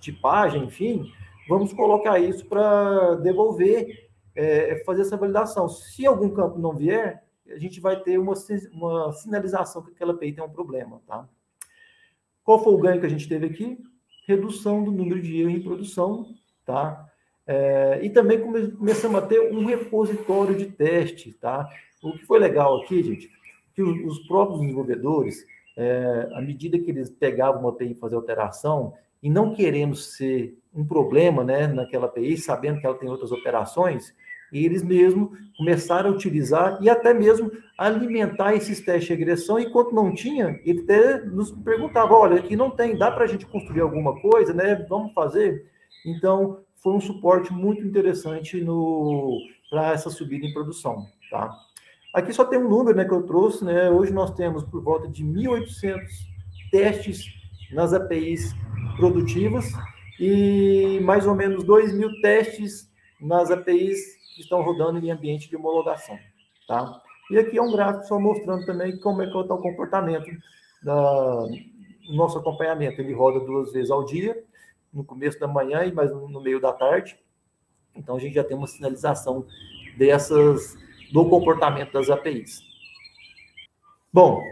tipagem, 0.00 0.64
enfim, 0.64 1.10
vamos 1.48 1.72
colocar 1.72 2.18
isso 2.18 2.44
para 2.46 3.14
devolver, 3.16 4.08
é, 4.34 4.82
fazer 4.84 5.02
essa 5.02 5.16
validação. 5.16 5.68
Se 5.68 6.06
algum 6.06 6.30
campo 6.30 6.58
não 6.58 6.74
vier, 6.74 7.24
a 7.48 7.58
gente 7.58 7.80
vai 7.80 8.00
ter 8.00 8.18
uma, 8.18 8.34
uma 8.72 9.12
sinalização 9.12 9.82
que 9.82 9.90
aquela 9.90 10.12
API 10.12 10.32
tem 10.32 10.44
um 10.44 10.50
problema, 10.50 11.00
tá? 11.06 11.26
Qual 12.44 12.62
foi 12.62 12.72
o 12.72 12.78
ganho 12.78 13.00
que 13.00 13.06
a 13.06 13.10
gente 13.10 13.28
teve 13.28 13.46
aqui? 13.46 13.78
Redução 14.26 14.84
do 14.84 14.92
número 14.92 15.20
de 15.20 15.40
erros 15.40 15.54
em 15.54 15.62
produção, 15.62 16.34
tá? 16.64 17.06
É, 17.50 18.00
e 18.02 18.10
também 18.10 18.38
come, 18.38 18.70
começamos 18.72 19.18
a 19.18 19.26
ter 19.26 19.50
um 19.50 19.64
repositório 19.64 20.54
de 20.54 20.66
teste, 20.66 21.32
tá? 21.32 21.66
O 22.02 22.12
que 22.12 22.26
foi 22.26 22.38
legal 22.38 22.82
aqui, 22.82 23.02
gente, 23.02 23.30
que 23.74 23.82
os, 23.82 24.18
os 24.18 24.26
próprios 24.28 24.60
desenvolvedores, 24.60 25.46
é, 25.74 26.28
à 26.34 26.42
medida 26.42 26.78
que 26.78 26.90
eles 26.90 27.08
pegavam 27.08 27.62
uma 27.62 27.70
API 27.70 27.92
e 27.92 27.94
fazer 27.94 28.16
alteração, 28.16 28.92
e 29.22 29.30
não 29.30 29.54
querendo 29.54 29.96
ser 29.96 30.58
um 30.74 30.84
problema, 30.84 31.42
né, 31.42 31.66
naquela 31.66 32.04
API, 32.04 32.36
sabendo 32.36 32.80
que 32.80 32.86
ela 32.86 32.98
tem 32.98 33.08
outras 33.08 33.32
operações, 33.32 34.14
eles 34.52 34.82
mesmos 34.82 35.30
começaram 35.56 36.10
a 36.10 36.12
utilizar 36.12 36.78
e 36.82 36.90
até 36.90 37.14
mesmo 37.14 37.50
alimentar 37.76 38.54
esses 38.54 38.80
testes 38.80 39.06
de 39.06 39.14
regressão. 39.14 39.58
E 39.58 39.70
quando 39.70 39.92
não 39.92 40.14
tinha, 40.14 40.60
ele 40.64 40.82
até 40.82 41.24
nos 41.24 41.50
perguntava: 41.50 42.14
olha, 42.14 42.36
aqui 42.36 42.56
não 42.56 42.70
tem, 42.70 42.96
dá 42.96 43.10
para 43.10 43.24
a 43.24 43.26
gente 43.26 43.46
construir 43.46 43.80
alguma 43.80 44.18
coisa, 44.20 44.54
né? 44.54 44.86
Vamos 44.88 45.12
fazer. 45.12 45.66
Então, 46.06 46.60
foi 46.88 46.96
um 46.96 47.00
suporte 47.00 47.52
muito 47.52 47.86
interessante 47.86 48.64
para 49.68 49.92
essa 49.92 50.08
subida 50.08 50.46
em 50.46 50.52
produção. 50.54 51.06
Tá? 51.30 51.54
Aqui 52.14 52.32
só 52.32 52.46
tem 52.46 52.58
um 52.58 52.68
número 52.68 52.96
né, 52.96 53.04
que 53.04 53.12
eu 53.12 53.24
trouxe. 53.24 53.62
Né? 53.62 53.90
Hoje 53.90 54.10
nós 54.10 54.30
temos 54.30 54.64
por 54.64 54.82
volta 54.82 55.06
de 55.06 55.22
1.800 55.22 56.00
testes 56.70 57.26
nas 57.72 57.92
APIs 57.92 58.54
produtivas 58.96 59.70
e 60.18 60.98
mais 61.02 61.26
ou 61.26 61.34
menos 61.34 61.62
2 61.62 61.92
mil 61.92 62.10
testes 62.22 62.90
nas 63.20 63.50
APIs 63.50 63.98
que 64.34 64.40
estão 64.40 64.62
rodando 64.62 64.98
em 64.98 65.10
ambiente 65.10 65.50
de 65.50 65.56
homologação, 65.56 66.16
tá? 66.66 67.02
E 67.30 67.38
aqui 67.38 67.58
é 67.58 67.62
um 67.62 67.72
gráfico 67.72 68.06
só 68.06 68.18
mostrando 68.18 68.64
também 68.64 68.98
como 69.00 69.20
é 69.20 69.26
que 69.26 69.36
está 69.36 69.54
o 69.54 69.60
comportamento 69.60 70.30
da 70.82 71.44
nosso 72.10 72.38
acompanhamento. 72.38 73.00
Ele 73.00 73.12
roda 73.12 73.40
duas 73.40 73.72
vezes 73.72 73.90
ao 73.90 74.04
dia, 74.04 74.42
no 74.92 75.04
começo 75.04 75.38
da 75.38 75.46
manhã 75.46 75.84
e 75.84 75.92
mais 75.92 76.10
no 76.10 76.40
meio 76.40 76.60
da 76.60 76.72
tarde. 76.72 77.18
Então 77.94 78.16
a 78.16 78.18
gente 78.18 78.34
já 78.34 78.44
tem 78.44 78.56
uma 78.56 78.66
sinalização 78.66 79.46
dessas 79.96 80.76
do 81.12 81.28
comportamento 81.28 81.92
das 81.92 82.10
APIs. 82.10 82.60
Bom, 84.12 84.42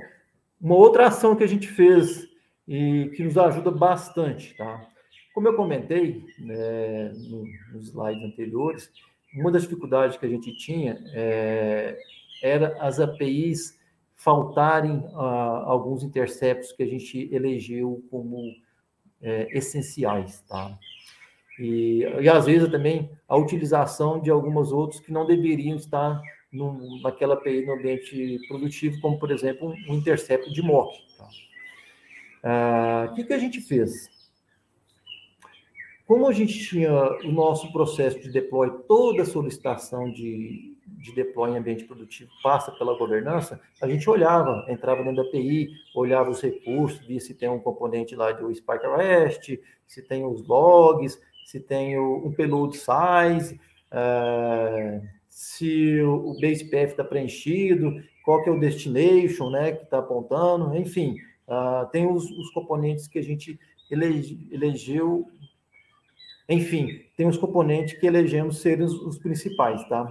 uma 0.61 0.75
outra 0.75 1.07
ação 1.07 1.37
que 1.37 1.44
a 1.44 1.49
gente 1.49 1.68
fez 1.68 2.29
e 2.66 3.11
que 3.14 3.22
nos 3.22 3.38
ajuda 3.38 3.70
bastante, 3.70 4.57
tá? 4.57 4.88
Como 5.35 5.49
eu 5.49 5.55
comentei 5.55 6.25
né, 6.38 7.11
nos 7.72 7.88
slides 7.88 8.25
anteriores, 8.25 8.90
uma 9.35 9.53
das 9.53 9.62
dificuldades 9.62 10.16
que 10.16 10.25
a 10.25 10.29
gente 10.29 10.57
tinha 10.57 10.99
é, 11.12 11.99
era 12.42 12.77
as 12.81 12.99
APIs 12.99 13.79
faltarem 14.14 15.05
ah, 15.14 15.62
alguns 15.66 16.03
interceptos 16.03 16.72
que 16.72 16.83
a 16.83 16.87
gente 16.87 17.29
elegeu 17.33 18.03
como 18.11 18.55
é, 19.22 19.48
essenciais, 19.57 20.42
tá? 20.48 20.79
E, 21.59 22.00
e 22.20 22.29
às 22.29 22.44
vezes 22.44 22.70
também 22.70 23.11
a 23.26 23.37
utilização 23.37 24.20
de 24.20 24.31
algumas 24.31 24.72
outros 24.72 25.00
que 25.00 25.12
não 25.12 25.26
deveriam 25.26 25.76
estar 25.76 26.20
no, 26.52 27.00
naquela 27.00 27.35
API 27.35 27.64
no 27.64 27.74
ambiente 27.74 28.38
produtivo, 28.46 29.00
como 29.00 29.18
por 29.18 29.31
exemplo 29.31 29.68
um, 29.68 29.92
um 29.92 29.94
intercepto 29.94 30.52
de 30.52 30.62
mock. 30.62 30.98
Tá? 31.16 31.29
Ah, 32.42 33.09
o 33.11 33.14
que, 33.14 33.24
que 33.24 33.33
a 33.33 33.38
gente 33.38 33.61
fez? 33.61 34.14
como 36.07 36.29
a 36.29 36.33
gente 36.33 36.57
tinha 36.57 36.92
o 37.24 37.33
nosso 37.33 37.72
processo 37.72 38.20
de 38.20 38.31
deploy, 38.31 38.70
toda 38.87 39.22
a 39.22 39.26
solicitação 39.26 40.11
de, 40.11 40.75
de 41.07 41.14
deploy 41.14 41.51
em 41.51 41.57
ambiente 41.57 41.85
produtivo 41.85 42.31
passa 42.42 42.73
pela 42.73 42.99
governança, 42.99 43.61
a 43.81 43.88
gente 43.88 44.09
olhava, 44.11 44.66
entrava 44.69 45.05
dentro 45.05 45.23
da 45.23 45.29
API, 45.29 45.69
olhava 45.95 46.31
os 46.31 46.40
recursos, 46.40 47.07
via 47.07 47.21
se 47.21 47.35
tem 47.35 47.49
um 47.49 47.61
componente 47.61 48.16
lá 48.16 48.33
do 48.33 48.53
Spark 48.53 48.83
REST, 48.85 49.61
se 49.87 50.03
tem 50.03 50.25
os 50.25 50.47
logs, 50.47 51.21
se 51.45 51.61
tem 51.61 51.97
o, 51.97 52.27
um 52.27 52.33
payload 52.33 52.77
size, 52.77 53.61
uh, 53.92 55.07
se 55.29 56.01
o, 56.01 56.31
o 56.31 56.40
base 56.40 56.64
path 56.64 56.90
está 56.90 57.05
preenchido, 57.05 58.03
qual 58.25 58.42
que 58.42 58.51
é 58.51 58.53
o 58.53 58.59
destination, 58.59 59.51
né, 59.51 59.73
que 59.73 59.85
está 59.85 59.99
apontando, 59.99 60.77
enfim, 60.77 61.14
uh, 61.47 61.88
tem 61.92 62.11
os, 62.11 62.29
os, 62.29 62.51
componentes 62.51 63.07
que 63.07 63.21
a 63.21 63.23
gente 63.23 63.59
elege, 63.88 64.49
elegeu 64.51 65.31
enfim, 66.49 67.03
tem 67.16 67.27
os 67.27 67.37
componentes 67.37 67.99
que 67.99 68.07
elegemos 68.07 68.59
serem 68.59 68.85
os, 68.85 68.95
os 69.03 69.19
principais, 69.19 69.87
tá? 69.88 70.09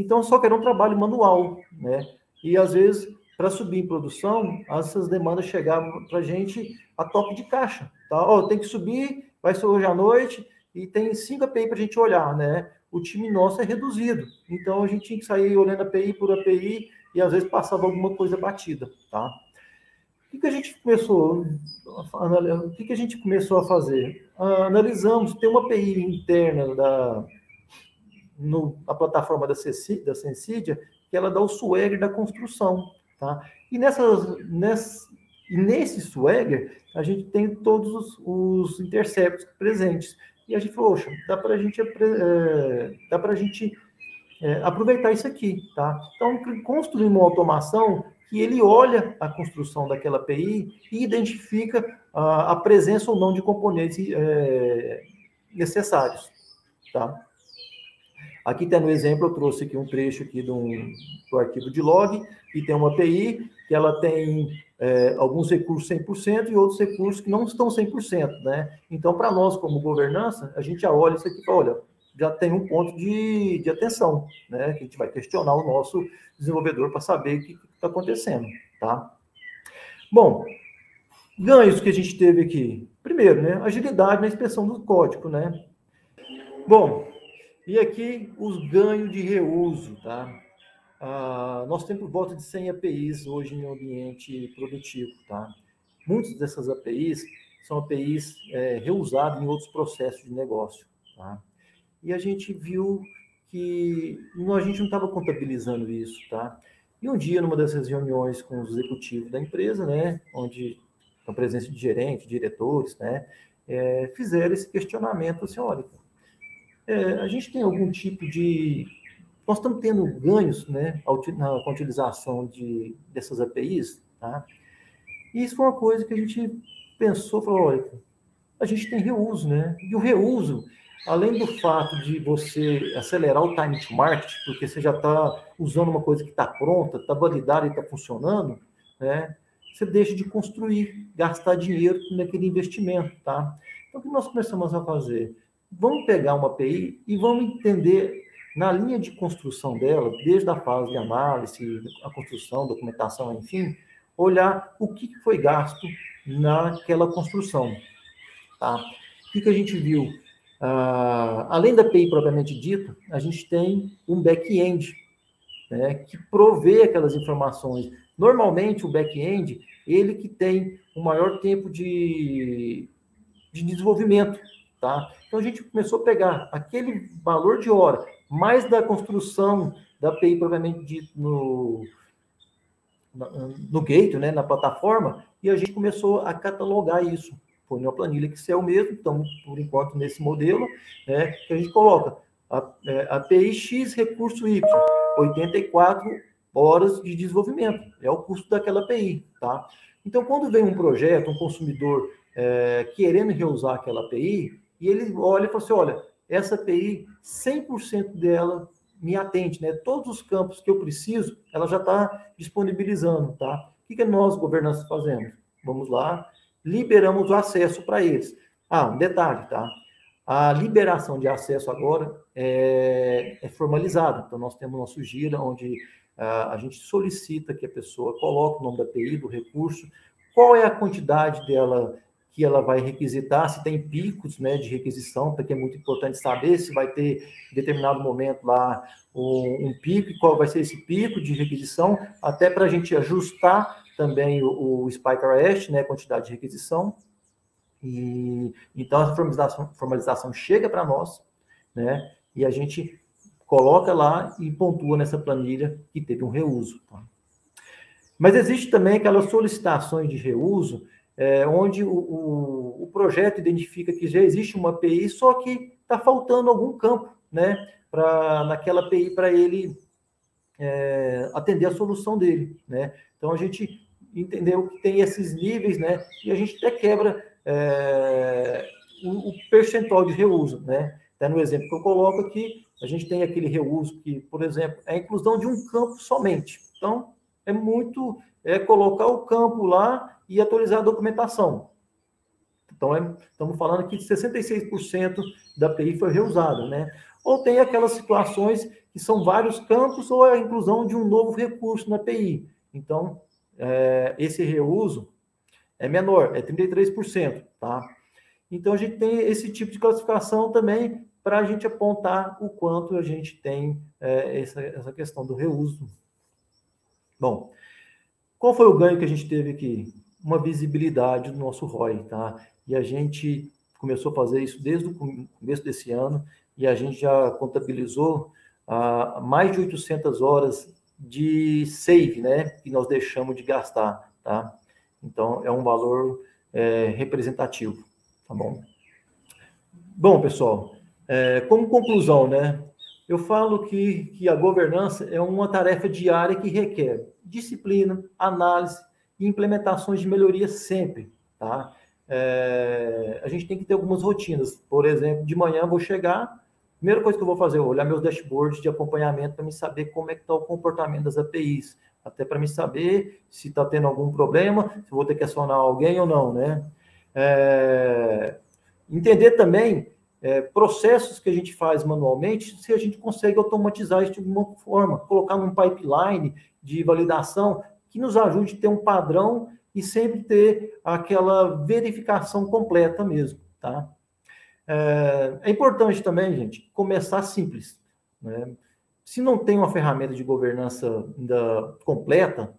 Então, 0.00 0.22
só 0.22 0.38
que 0.38 0.46
era 0.46 0.54
um 0.54 0.62
trabalho 0.62 0.98
manual, 0.98 1.60
né? 1.72 2.06
E 2.42 2.56
às 2.56 2.72
vezes, 2.72 3.06
para 3.36 3.50
subir 3.50 3.78
em 3.78 3.86
produção, 3.86 4.62
essas 4.70 5.08
demandas 5.08 5.44
chegavam 5.44 6.06
para 6.06 6.20
a 6.20 6.22
gente 6.22 6.74
a 6.96 7.04
toque 7.04 7.34
de 7.34 7.44
caixa, 7.44 7.90
tá? 8.08 8.26
Ó, 8.26 8.42
tem 8.48 8.58
que 8.58 8.64
subir, 8.64 9.30
vai 9.42 9.54
ser 9.54 9.66
hoje 9.66 9.84
à 9.84 9.94
noite, 9.94 10.46
e 10.74 10.86
tem 10.86 11.12
cinco 11.14 11.44
API 11.44 11.66
para 11.66 11.76
a 11.76 11.80
gente 11.80 11.98
olhar, 11.98 12.34
né? 12.34 12.70
O 12.90 13.00
time 13.02 13.30
nosso 13.30 13.60
é 13.60 13.64
reduzido, 13.64 14.26
então 14.48 14.82
a 14.82 14.86
gente 14.86 15.04
tinha 15.04 15.18
que 15.18 15.24
sair 15.24 15.56
olhando 15.56 15.82
API 15.82 16.14
por 16.14 16.32
API 16.32 16.88
e 17.14 17.20
às 17.20 17.32
vezes 17.32 17.48
passava 17.48 17.84
alguma 17.84 18.16
coisa 18.16 18.36
batida, 18.36 18.90
tá? 19.10 19.26
O 19.26 20.30
que, 20.30 20.38
que 20.38 20.46
a 20.46 20.50
gente 20.50 20.80
começou 20.80 21.44
a, 22.14 22.64
o 22.64 22.70
que, 22.70 22.84
que 22.84 22.92
a 22.92 22.96
gente 22.96 23.18
começou 23.18 23.58
a 23.58 23.66
fazer? 23.66 24.30
Ah, 24.38 24.66
analisamos, 24.66 25.34
tem 25.34 25.48
uma 25.50 25.66
API 25.66 26.00
interna 26.00 26.74
da 26.74 27.26
no, 28.40 28.78
na 28.86 28.94
plataforma 28.94 29.46
da, 29.46 29.54
Ceci, 29.54 30.04
da 30.04 30.14
Sensidia, 30.14 30.80
que 31.10 31.16
ela 31.16 31.30
dá 31.30 31.40
o 31.40 31.48
swagger 31.48 31.98
da 31.98 32.08
construção, 32.08 32.90
tá? 33.18 33.40
E 33.70 33.78
nessa, 33.78 34.02
e 35.50 35.56
nesse 35.56 36.00
swagger, 36.00 36.78
a 36.94 37.02
gente 37.02 37.24
tem 37.24 37.54
todos 37.54 37.92
os, 37.92 38.18
os 38.24 38.80
intercepts 38.80 39.46
presentes. 39.58 40.16
E 40.48 40.54
a 40.54 40.58
gente 40.58 40.74
falou, 40.74 40.92
oxa, 40.92 41.10
dá 41.28 41.36
para 41.36 41.54
a 41.54 41.58
gente, 41.58 41.80
é, 41.80 42.92
dá 43.10 43.18
para 43.18 43.32
a 43.32 43.36
gente 43.36 43.72
é, 44.42 44.62
aproveitar 44.62 45.12
isso 45.12 45.26
aqui, 45.26 45.62
tá? 45.76 46.00
Então, 46.16 46.62
construir 46.62 47.04
uma 47.04 47.22
automação 47.22 48.04
que 48.28 48.40
ele 48.40 48.62
olha 48.62 49.16
a 49.20 49.28
construção 49.28 49.88
daquela 49.88 50.18
API 50.18 50.80
e 50.90 51.02
identifica 51.02 51.98
a, 52.14 52.52
a 52.52 52.56
presença 52.56 53.10
ou 53.10 53.18
não 53.18 53.32
de 53.32 53.42
componentes 53.42 54.08
é, 54.12 55.02
necessários, 55.52 56.30
tá? 56.92 57.26
Aqui 58.44 58.66
tem 58.66 58.80
no 58.80 58.90
exemplo, 58.90 59.26
eu 59.26 59.34
trouxe 59.34 59.64
aqui 59.64 59.76
um 59.76 59.86
trecho 59.86 60.22
aqui 60.22 60.42
do, 60.42 60.62
do 61.30 61.38
arquivo 61.38 61.70
de 61.70 61.82
log, 61.82 62.22
e 62.54 62.62
tem 62.62 62.74
uma 62.74 62.92
API 62.92 63.50
que 63.68 63.74
ela 63.74 64.00
tem 64.00 64.48
é, 64.78 65.14
alguns 65.18 65.50
recursos 65.50 65.88
100% 65.88 66.50
e 66.50 66.56
outros 66.56 66.80
recursos 66.80 67.20
que 67.20 67.30
não 67.30 67.44
estão 67.44 67.68
100%, 67.68 68.42
né? 68.42 68.78
Então, 68.90 69.14
para 69.14 69.30
nós, 69.30 69.56
como 69.56 69.80
governança, 69.80 70.52
a 70.56 70.62
gente 70.62 70.80
já 70.80 70.90
olha 70.90 71.14
isso 71.14 71.28
aqui 71.28 71.40
e 71.40 71.44
fala, 71.44 71.58
olha, 71.58 71.76
já 72.18 72.30
tem 72.30 72.50
um 72.52 72.66
ponto 72.66 72.96
de, 72.96 73.58
de 73.58 73.70
atenção, 73.70 74.26
né? 74.48 74.72
Que 74.72 74.80
a 74.80 74.82
gente 74.82 74.98
vai 74.98 75.08
questionar 75.08 75.54
o 75.54 75.66
nosso 75.66 76.04
desenvolvedor 76.38 76.90
para 76.90 77.00
saber 77.00 77.38
o 77.38 77.44
que 77.44 77.58
está 77.74 77.86
acontecendo, 77.86 78.46
tá? 78.80 79.14
Bom, 80.10 80.44
ganhos 81.38 81.80
que 81.80 81.88
a 81.90 81.94
gente 81.94 82.18
teve 82.18 82.40
aqui. 82.42 82.88
Primeiro, 83.02 83.42
né? 83.42 83.60
Agilidade 83.62 84.20
na 84.20 84.28
inspeção 84.28 84.66
do 84.66 84.80
código, 84.80 85.28
né? 85.28 85.64
Bom, 86.66 87.06
e 87.66 87.78
aqui 87.78 88.32
os 88.36 88.68
ganhos 88.70 89.12
de 89.12 89.20
reuso, 89.20 89.96
tá? 90.02 90.32
Ah, 91.00 91.64
nós 91.68 91.84
temos 91.84 92.02
por 92.02 92.10
volta 92.10 92.34
de 92.34 92.42
100 92.42 92.70
APIs 92.70 93.26
hoje 93.26 93.54
em 93.54 93.66
ambiente 93.66 94.52
produtivo, 94.54 95.12
tá? 95.28 95.48
Muitas 96.06 96.34
dessas 96.34 96.68
APIs 96.68 97.22
são 97.62 97.78
APIs 97.78 98.36
é, 98.52 98.78
reusadas 98.78 99.42
em 99.42 99.46
outros 99.46 99.68
processos 99.68 100.24
de 100.24 100.32
negócio, 100.32 100.86
tá? 101.16 101.42
E 102.02 102.12
a 102.12 102.18
gente 102.18 102.52
viu 102.52 103.02
que 103.50 104.18
a 104.54 104.60
gente 104.60 104.78
não 104.78 104.86
estava 104.86 105.08
contabilizando 105.08 105.90
isso, 105.90 106.18
tá? 106.30 106.60
E 107.02 107.08
um 107.08 107.16
dia, 107.16 107.40
numa 107.40 107.56
dessas 107.56 107.88
reuniões 107.88 108.42
com 108.42 108.60
os 108.60 108.70
executivos 108.70 109.30
da 109.30 109.40
empresa, 109.40 109.86
né, 109.86 110.20
onde 110.34 110.78
a 111.26 111.32
presença 111.32 111.70
de 111.70 111.78
gerentes, 111.78 112.28
diretores, 112.28 112.96
né, 112.98 113.26
é, 113.66 114.12
fizeram 114.14 114.52
esse 114.52 114.68
questionamento 114.68 115.44
assim, 115.44 115.60
olha, 115.60 115.84
é, 116.90 117.20
a 117.20 117.28
gente 117.28 117.52
tem 117.52 117.62
algum 117.62 117.90
tipo 117.90 118.28
de... 118.28 118.86
Nós 119.46 119.58
estamos 119.58 119.80
tendo 119.80 120.04
ganhos, 120.20 120.66
né, 120.68 121.02
na 121.36 121.54
utilização 121.68 122.46
de, 122.46 122.96
dessas 123.12 123.40
APIs, 123.40 124.02
tá? 124.18 124.44
E 125.34 125.44
isso 125.44 125.56
foi 125.56 125.66
uma 125.66 125.76
coisa 125.76 126.04
que 126.04 126.14
a 126.14 126.16
gente 126.16 126.60
pensou, 126.98 127.42
falou, 127.42 127.62
olha, 127.62 127.84
a 128.58 128.66
gente 128.66 128.90
tem 128.90 129.00
reuso, 129.00 129.48
né? 129.48 129.76
E 129.80 129.94
o 129.94 129.98
reuso, 129.98 130.64
além 131.06 131.38
do 131.38 131.46
fato 131.58 131.96
de 132.02 132.18
você 132.18 132.92
acelerar 132.96 133.42
o 133.42 133.54
time 133.54 133.80
to 133.80 133.94
market, 133.94 134.30
porque 134.44 134.68
você 134.68 134.80
já 134.80 134.90
está 134.90 135.44
usando 135.58 135.88
uma 135.88 136.02
coisa 136.02 136.22
que 136.22 136.30
está 136.30 136.46
pronta, 136.46 136.98
está 136.98 137.14
validada 137.14 137.66
e 137.66 137.70
está 137.70 137.82
funcionando, 137.82 138.58
né? 138.98 139.36
Você 139.72 139.86
deixa 139.86 140.14
de 140.14 140.24
construir, 140.24 141.08
gastar 141.16 141.54
dinheiro 141.54 141.98
naquele 142.12 142.46
investimento, 142.46 143.16
tá? 143.24 143.56
Então, 143.88 144.00
o 144.00 144.02
que 144.02 144.10
nós 144.10 144.28
começamos 144.28 144.74
a 144.74 144.84
fazer? 144.84 145.34
Vamos 145.72 146.04
pegar 146.06 146.34
uma 146.34 146.48
API 146.48 147.02
e 147.06 147.16
vamos 147.16 147.54
entender 147.54 148.24
na 148.56 148.72
linha 148.72 148.98
de 148.98 149.12
construção 149.12 149.78
dela, 149.78 150.10
desde 150.24 150.50
a 150.50 150.60
fase 150.60 150.90
de 150.90 150.96
análise, 150.96 151.80
a 152.02 152.10
construção, 152.10 152.66
documentação, 152.66 153.38
enfim, 153.38 153.76
olhar 154.16 154.74
o 154.78 154.92
que 154.92 155.14
foi 155.22 155.38
gasto 155.38 155.86
naquela 156.26 157.10
construção, 157.10 157.74
tá? 158.58 158.76
O 158.76 159.32
que, 159.32 159.48
a 159.48 159.52
gente 159.52 159.76
viu? 159.76 160.04
Uh, 160.60 161.46
além 161.48 161.74
da 161.74 161.82
API 161.82 162.10
propriamente 162.10 162.58
dita, 162.58 162.96
a 163.12 163.18
gente 163.20 163.48
tem 163.48 163.96
um 164.06 164.20
back-end 164.20 164.92
né, 165.70 165.94
que 165.94 166.18
provê 166.30 166.82
aquelas 166.82 167.14
informações. 167.14 167.90
Normalmente, 168.18 168.84
o 168.84 168.90
back-end, 168.90 169.60
ele 169.86 170.16
que 170.16 170.28
tem 170.28 170.78
o 170.94 171.02
maior 171.02 171.40
tempo 171.40 171.70
de, 171.70 172.88
de 173.52 173.62
desenvolvimento. 173.62 174.38
Tá? 174.80 175.12
Então, 175.26 175.38
a 175.38 175.42
gente 175.42 175.62
começou 175.62 176.00
a 176.00 176.04
pegar 176.04 176.48
aquele 176.50 177.10
valor 177.22 177.58
de 177.58 177.70
hora, 177.70 178.04
mais 178.30 178.68
da 178.68 178.82
construção 178.82 179.74
da 180.00 180.08
API 180.08 180.36
propriamente 180.36 180.84
dita 180.84 181.12
no, 181.14 181.84
no 183.14 183.82
gate, 183.82 184.14
né, 184.14 184.30
na 184.30 184.42
plataforma, 184.42 185.22
e 185.42 185.50
a 185.50 185.56
gente 185.56 185.72
começou 185.72 186.20
a 186.20 186.32
catalogar 186.32 187.04
isso 187.04 187.36
põe 187.70 187.82
uma 187.82 187.92
planilha 187.92 188.26
Excel 188.26 188.60
mesmo, 188.60 188.90
então, 188.90 189.22
por 189.46 189.60
enquanto, 189.60 189.96
nesse 189.96 190.20
modelo, 190.20 190.66
né, 191.06 191.28
que 191.46 191.54
a 191.54 191.56
gente 191.56 191.70
coloca 191.70 192.16
a, 192.50 192.68
é, 192.84 193.06
API 193.08 193.54
X, 193.54 193.94
recurso 193.94 194.48
Y, 194.48 194.60
84 195.18 196.10
horas 196.52 197.00
de 197.00 197.14
desenvolvimento, 197.14 197.80
é 198.02 198.10
o 198.10 198.16
custo 198.16 198.50
daquela 198.50 198.80
API, 198.80 199.24
tá? 199.40 199.68
Então, 200.04 200.24
quando 200.24 200.50
vem 200.50 200.64
um 200.64 200.74
projeto, 200.74 201.30
um 201.30 201.38
consumidor 201.38 202.10
é, 202.34 202.90
querendo 202.96 203.30
reusar 203.30 203.76
aquela 203.76 204.00
API, 204.00 204.59
e 204.80 204.88
ele 204.88 205.12
olha 205.16 205.44
e 205.44 205.48
fala 205.48 205.62
assim, 205.62 205.72
olha, 205.72 206.02
essa 206.28 206.54
API, 206.54 207.06
100% 207.22 208.14
dela 208.14 208.68
me 209.02 209.16
atende, 209.16 209.60
né? 209.60 209.72
Todos 209.72 210.16
os 210.16 210.22
campos 210.22 210.60
que 210.60 210.70
eu 210.70 210.78
preciso, 210.78 211.36
ela 211.52 211.66
já 211.66 211.78
está 211.78 212.32
disponibilizando, 212.36 213.32
tá? 213.32 213.72
O 213.82 213.88
que, 213.88 213.96
que 213.96 214.04
nós, 214.04 214.36
governança, 214.36 214.86
fazemos? 214.86 215.32
Vamos 215.64 215.88
lá, 215.88 216.28
liberamos 216.64 217.30
o 217.30 217.34
acesso 217.34 217.82
para 217.82 218.02
eles. 218.02 218.36
Ah, 218.68 218.86
um 218.86 218.98
detalhe, 218.98 219.48
tá? 219.48 219.68
A 220.26 220.52
liberação 220.52 221.18
de 221.18 221.26
acesso 221.26 221.70
agora 221.70 222.14
é, 222.36 223.38
é 223.42 223.48
formalizada. 223.48 224.24
Então, 224.26 224.38
nós 224.38 224.54
temos 224.54 224.78
nosso 224.78 225.02
gira, 225.02 225.40
onde 225.40 225.74
uh, 226.16 226.50
a 226.50 226.56
gente 226.56 226.76
solicita 226.76 227.52
que 227.52 227.66
a 227.66 227.68
pessoa 227.68 228.18
coloque 228.20 228.60
o 228.60 228.64
nome 228.64 228.78
da 228.78 228.84
API, 228.84 229.16
do 229.16 229.26
recurso, 229.26 229.90
qual 230.32 230.54
é 230.54 230.64
a 230.64 230.70
quantidade 230.70 231.44
dela 231.48 231.98
que 232.40 232.44
ela 232.46 232.62
vai 232.62 232.80
requisitar, 232.80 233.50
se 233.50 233.62
tem 233.62 233.78
picos 233.78 234.38
né, 234.38 234.56
de 234.56 234.66
requisição, 234.66 235.34
porque 235.34 235.52
é 235.52 235.56
muito 235.56 235.76
importante 235.76 236.16
saber 236.16 236.56
se 236.56 236.72
vai 236.72 236.90
ter, 236.90 237.22
em 237.52 237.54
determinado 237.54 238.02
momento 238.02 238.46
lá, 238.46 238.82
um, 239.14 239.68
um 239.68 239.78
pico, 239.78 240.08
e 240.08 240.18
qual 240.18 240.38
vai 240.38 240.46
ser 240.46 240.60
esse 240.60 240.78
pico 240.86 241.20
de 241.20 241.34
requisição, 241.34 241.98
até 242.22 242.48
para 242.48 242.64
a 242.64 242.68
gente 242.68 242.96
ajustar 242.96 243.84
também 243.94 244.42
o, 244.42 244.84
o 244.84 244.90
Spike 244.90 245.22
REST, 245.22 245.70
né, 245.70 245.84
quantidade 245.84 246.28
de 246.28 246.32
requisição. 246.32 246.96
E, 247.82 248.54
então, 248.74 249.02
a 249.02 249.14
formalização, 249.14 249.70
formalização 249.74 250.32
chega 250.32 250.70
para 250.70 250.82
nós, 250.82 251.22
né, 251.74 252.10
e 252.34 252.46
a 252.46 252.50
gente 252.50 252.98
coloca 253.46 253.92
lá 253.92 254.34
e 254.40 254.50
pontua 254.50 254.96
nessa 254.96 255.18
planilha 255.18 255.78
que 255.92 256.00
teve 256.00 256.24
um 256.24 256.30
reuso. 256.30 256.80
Tá? 256.88 257.02
Mas 258.18 258.34
existe 258.34 258.70
também 258.70 258.96
aquelas 258.96 259.28
solicitações 259.28 260.08
de 260.08 260.16
reuso 260.16 260.86
é, 261.16 261.46
onde 261.46 261.84
o, 261.84 261.92
o, 261.92 262.82
o, 262.84 262.90
projeto 262.92 263.38
identifica 263.38 263.92
que 263.92 264.06
já 264.06 264.20
existe 264.20 264.56
uma 264.56 264.70
API, 264.70 265.08
só 265.08 265.34
que 265.34 265.72
está 265.82 265.98
faltando 265.98 266.50
algum 266.50 266.76
campo, 266.78 267.10
né, 267.30 267.56
para 267.90 268.44
naquela 268.44 268.86
API 268.86 269.10
para 269.10 269.32
ele 269.32 269.76
é, 270.58 271.30
atender 271.34 271.66
a 271.66 271.74
solução 271.74 272.16
dele, 272.16 272.60
né? 272.68 272.92
Então 273.16 273.32
a 273.32 273.36
gente 273.36 273.88
entendeu 274.14 274.68
que 274.68 274.78
tem 274.78 275.00
esses 275.00 275.34
níveis, 275.34 275.78
né? 275.78 276.04
E 276.24 276.30
a 276.30 276.34
gente 276.34 276.56
até 276.56 276.76
quebra 276.76 277.24
é, 277.44 278.68
o, 279.04 279.30
o, 279.30 279.32
percentual 279.50 280.04
de 280.04 280.12
reuso, 280.12 280.60
né? 280.62 280.98
Até 281.16 281.28
no 281.28 281.40
exemplo 281.40 281.68
que 281.68 281.74
eu 281.74 281.82
coloco 281.82 282.20
aqui, 282.20 282.64
a 282.82 282.86
gente 282.86 283.08
tem 283.08 283.22
aquele 283.22 283.46
reuso 283.46 284.00
que, 284.00 284.20
por 284.20 284.42
exemplo, 284.42 284.78
é 284.86 284.94
a 284.94 284.98
inclusão 284.98 285.38
de 285.38 285.46
um 285.46 285.66
campo 285.66 285.94
somente. 286.00 286.60
Então, 286.76 287.12
é 287.50 287.52
muito 287.52 288.18
é 288.42 288.58
colocar 288.58 289.06
o 289.06 289.26
campo 289.26 289.64
lá 289.64 290.18
e 290.28 290.40
atualizar 290.40 290.78
a 290.78 290.82
documentação. 290.82 291.70
Então, 292.74 292.96
é, 292.96 293.14
estamos 293.30 293.58
falando 293.58 293.80
aqui 293.80 293.98
de 293.98 294.04
66% 294.04 295.22
da 295.58 295.66
API 295.66 295.98
foi 295.98 296.10
reusada, 296.10 296.66
né? 296.66 296.90
Ou 297.22 297.42
tem 297.42 297.60
aquelas 297.60 297.92
situações 297.92 298.64
que 298.92 298.98
são 298.98 299.22
vários 299.22 299.60
campos 299.60 300.10
ou 300.10 300.24
a 300.24 300.38
inclusão 300.38 300.86
de 300.86 300.96
um 300.96 301.06
novo 301.06 301.32
recurso 301.32 301.90
na 301.90 301.96
API. 301.96 302.48
Então, 302.72 303.20
é, 303.58 304.14
esse 304.18 304.42
reuso 304.42 305.12
é 305.78 305.88
menor, 305.88 306.34
é 306.34 306.40
33%, 306.40 307.44
tá? 307.60 307.86
Então, 308.50 308.72
a 308.72 308.76
gente 308.76 308.96
tem 308.96 309.20
esse 309.20 309.52
tipo 309.52 309.70
de 309.70 309.78
classificação 309.78 310.50
também 310.50 311.04
para 311.22 311.38
a 311.38 311.44
gente 311.44 311.66
apontar 311.66 312.38
o 312.42 312.48
quanto 312.48 312.96
a 312.96 313.02
gente 313.02 313.36
tem 313.36 313.80
é, 314.00 314.40
essa, 314.40 314.62
essa 314.62 314.92
questão 314.92 315.26
do 315.26 315.34
reuso. 315.34 315.86
Bom, 317.20 317.52
qual 318.38 318.54
foi 318.54 318.66
o 318.66 318.76
ganho 318.76 318.98
que 318.98 319.04
a 319.04 319.08
gente 319.08 319.28
teve 319.28 319.50
aqui? 319.50 319.92
Uma 320.24 320.42
visibilidade 320.42 321.30
do 321.30 321.38
nosso 321.38 321.66
ROI, 321.66 322.04
tá? 322.04 322.34
E 322.66 322.74
a 322.74 322.80
gente 322.80 323.52
começou 323.78 324.10
a 324.10 324.14
fazer 324.14 324.42
isso 324.42 324.62
desde 324.62 324.86
o 324.86 324.94
começo 324.94 325.62
desse 325.62 325.90
ano 325.90 326.24
e 326.56 326.66
a 326.66 326.74
gente 326.74 326.98
já 326.98 327.30
contabilizou 327.32 328.32
ah, 328.66 329.20
mais 329.22 329.52
de 329.52 329.60
800 329.60 330.22
horas 330.22 330.72
de 330.98 331.66
save, 331.66 332.22
né? 332.22 332.44
Que 332.44 332.70
nós 332.70 332.86
deixamos 332.86 333.36
de 333.36 333.42
gastar, 333.42 334.10
tá? 334.24 334.58
Então, 335.02 335.44
é 335.44 335.50
um 335.50 335.62
valor 335.62 336.22
é, 336.52 336.86
representativo, 336.96 337.84
tá 338.26 338.34
bom? 338.34 338.62
Bom, 339.72 340.20
pessoal, 340.20 340.74
é, 341.06 341.40
como 341.42 341.68
conclusão, 341.68 342.26
né? 342.26 342.62
Eu 343.10 343.18
falo 343.18 343.64
que, 343.64 344.04
que 344.04 344.28
a 344.28 344.36
governança 344.36 345.04
é 345.10 345.20
uma 345.20 345.48
tarefa 345.48 345.88
diária 345.88 346.36
que 346.36 346.48
requer 346.48 347.08
disciplina, 347.24 348.04
análise 348.16 348.80
e 349.18 349.26
implementações 349.26 349.98
de 349.98 350.06
melhoria 350.06 350.46
sempre, 350.46 351.12
tá? 351.36 351.74
É, 352.08 353.20
a 353.24 353.28
gente 353.28 353.48
tem 353.48 353.58
que 353.58 353.64
ter 353.64 353.74
algumas 353.74 354.04
rotinas. 354.04 354.62
Por 354.70 354.86
exemplo, 354.86 355.26
de 355.26 355.34
manhã 355.34 355.62
eu 355.62 355.66
vou 355.66 355.80
chegar, 355.80 356.40
primeira 356.78 357.02
coisa 357.02 357.18
que 357.18 357.22
eu 357.24 357.26
vou 357.26 357.36
fazer 357.36 357.58
é 357.58 357.60
olhar 357.60 357.84
meus 357.84 358.00
dashboards 358.00 358.62
de 358.62 358.68
acompanhamento 358.68 359.34
para 359.34 359.44
me 359.44 359.50
saber 359.50 359.86
como 359.86 360.12
é 360.12 360.14
que 360.14 360.20
está 360.20 360.34
o 360.34 360.42
comportamento 360.42 361.02
das 361.02 361.18
APIs, 361.18 361.76
até 362.04 362.24
para 362.24 362.38
me 362.38 362.46
saber 362.46 363.24
se 363.28 363.48
está 363.48 363.64
tendo 363.64 363.88
algum 363.88 364.12
problema, 364.12 364.70
se 364.84 364.90
vou 364.92 365.04
ter 365.04 365.16
que 365.16 365.24
acionar 365.24 365.56
alguém 365.56 365.98
ou 365.98 366.06
não, 366.06 366.32
né? 366.32 366.64
É, 367.12 368.36
entender 368.88 369.32
também 369.32 369.88
é, 370.22 370.42
processos 370.42 371.18
que 371.18 371.30
a 371.30 371.32
gente 371.32 371.54
faz 371.54 371.82
manualmente, 371.84 372.56
se 372.60 372.72
a 372.72 372.76
gente 372.76 372.98
consegue 372.98 373.38
automatizar 373.38 374.02
isso 374.02 374.12
de 374.12 374.18
alguma 374.18 374.54
forma, 374.56 374.98
colocar 374.98 375.36
num 375.36 375.54
pipeline 375.54 376.34
de 376.62 376.82
validação 376.82 377.62
que 377.88 377.98
nos 377.98 378.16
ajude 378.16 378.54
a 378.54 378.60
ter 378.60 378.68
um 378.68 378.76
padrão 378.76 379.48
e 379.74 379.82
sempre 379.82 380.22
ter 380.22 380.80
aquela 380.84 381.64
verificação 381.64 382.46
completa 382.46 383.04
mesmo, 383.04 383.40
tá? 383.60 383.88
É, 384.66 385.38
é 385.42 385.50
importante 385.50 386.02
também, 386.02 386.34
gente, 386.36 386.70
começar 386.72 387.22
simples. 387.22 387.80
Né? 388.22 388.52
Se 389.04 389.20
não 389.20 389.38
tem 389.38 389.58
uma 389.58 389.72
ferramenta 389.72 390.14
de 390.14 390.22
governança 390.22 391.04
ainda 391.18 391.76
completa, 391.84 392.54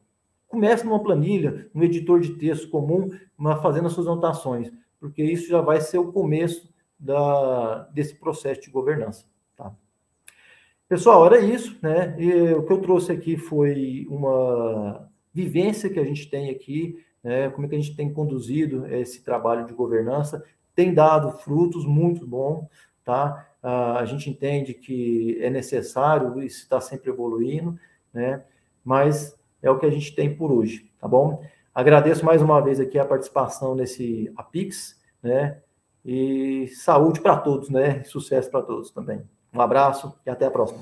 comece 0.47 0.83
numa 0.83 1.01
planilha, 1.01 1.69
no 1.73 1.83
editor 1.83 2.19
de 2.19 2.33
texto 2.33 2.69
comum, 2.69 3.09
fazendo 3.61 3.87
as 3.87 3.93
suas 3.93 4.07
anotações, 4.07 4.69
porque 4.99 5.23
isso 5.23 5.47
já 5.47 5.61
vai 5.61 5.79
ser 5.79 5.99
o 5.99 6.11
começo 6.11 6.70
da, 7.01 7.89
desse 7.91 8.15
processo 8.15 8.61
de 8.61 8.69
governança. 8.69 9.25
Tá? 9.57 9.73
Pessoal, 10.87 11.25
era 11.25 11.39
isso, 11.39 11.77
né? 11.81 12.15
E 12.19 12.53
o 12.53 12.63
que 12.63 12.71
eu 12.71 12.79
trouxe 12.79 13.11
aqui 13.11 13.35
foi 13.35 14.05
uma 14.09 15.09
vivência 15.33 15.89
que 15.89 15.99
a 15.99 16.03
gente 16.03 16.29
tem 16.29 16.49
aqui, 16.51 17.03
né? 17.23 17.49
como 17.49 17.65
é 17.65 17.69
que 17.69 17.75
a 17.75 17.79
gente 17.79 17.95
tem 17.95 18.13
conduzido 18.13 18.85
esse 18.87 19.23
trabalho 19.23 19.65
de 19.65 19.73
governança, 19.73 20.43
tem 20.75 20.93
dado 20.93 21.31
frutos 21.39 21.85
muito 21.85 22.25
bons, 22.27 22.67
tá? 23.03 23.47
a 23.63 24.03
gente 24.05 24.29
entende 24.29 24.73
que 24.73 25.37
é 25.41 25.49
necessário, 25.49 26.41
isso 26.41 26.63
está 26.63 26.81
sempre 26.81 27.09
evoluindo, 27.09 27.79
né? 28.11 28.43
Mas 28.83 29.37
é 29.61 29.69
o 29.69 29.77
que 29.77 29.85
a 29.85 29.91
gente 29.91 30.15
tem 30.15 30.35
por 30.35 30.51
hoje, 30.51 30.89
tá 30.99 31.07
bom? 31.07 31.45
Agradeço 31.73 32.25
mais 32.25 32.41
uma 32.41 32.59
vez 32.59 32.79
aqui 32.79 32.97
a 32.97 33.05
participação 33.05 33.75
nesse 33.75 34.31
Apix, 34.35 34.99
né? 35.21 35.59
E 36.03 36.67
saúde 36.75 37.21
para 37.21 37.37
todos, 37.37 37.69
né? 37.69 38.03
Sucesso 38.03 38.49
para 38.49 38.61
todos 38.61 38.91
também. 38.91 39.21
Um 39.53 39.61
abraço 39.61 40.13
e 40.25 40.29
até 40.29 40.45
a 40.45 40.51
próxima. 40.51 40.79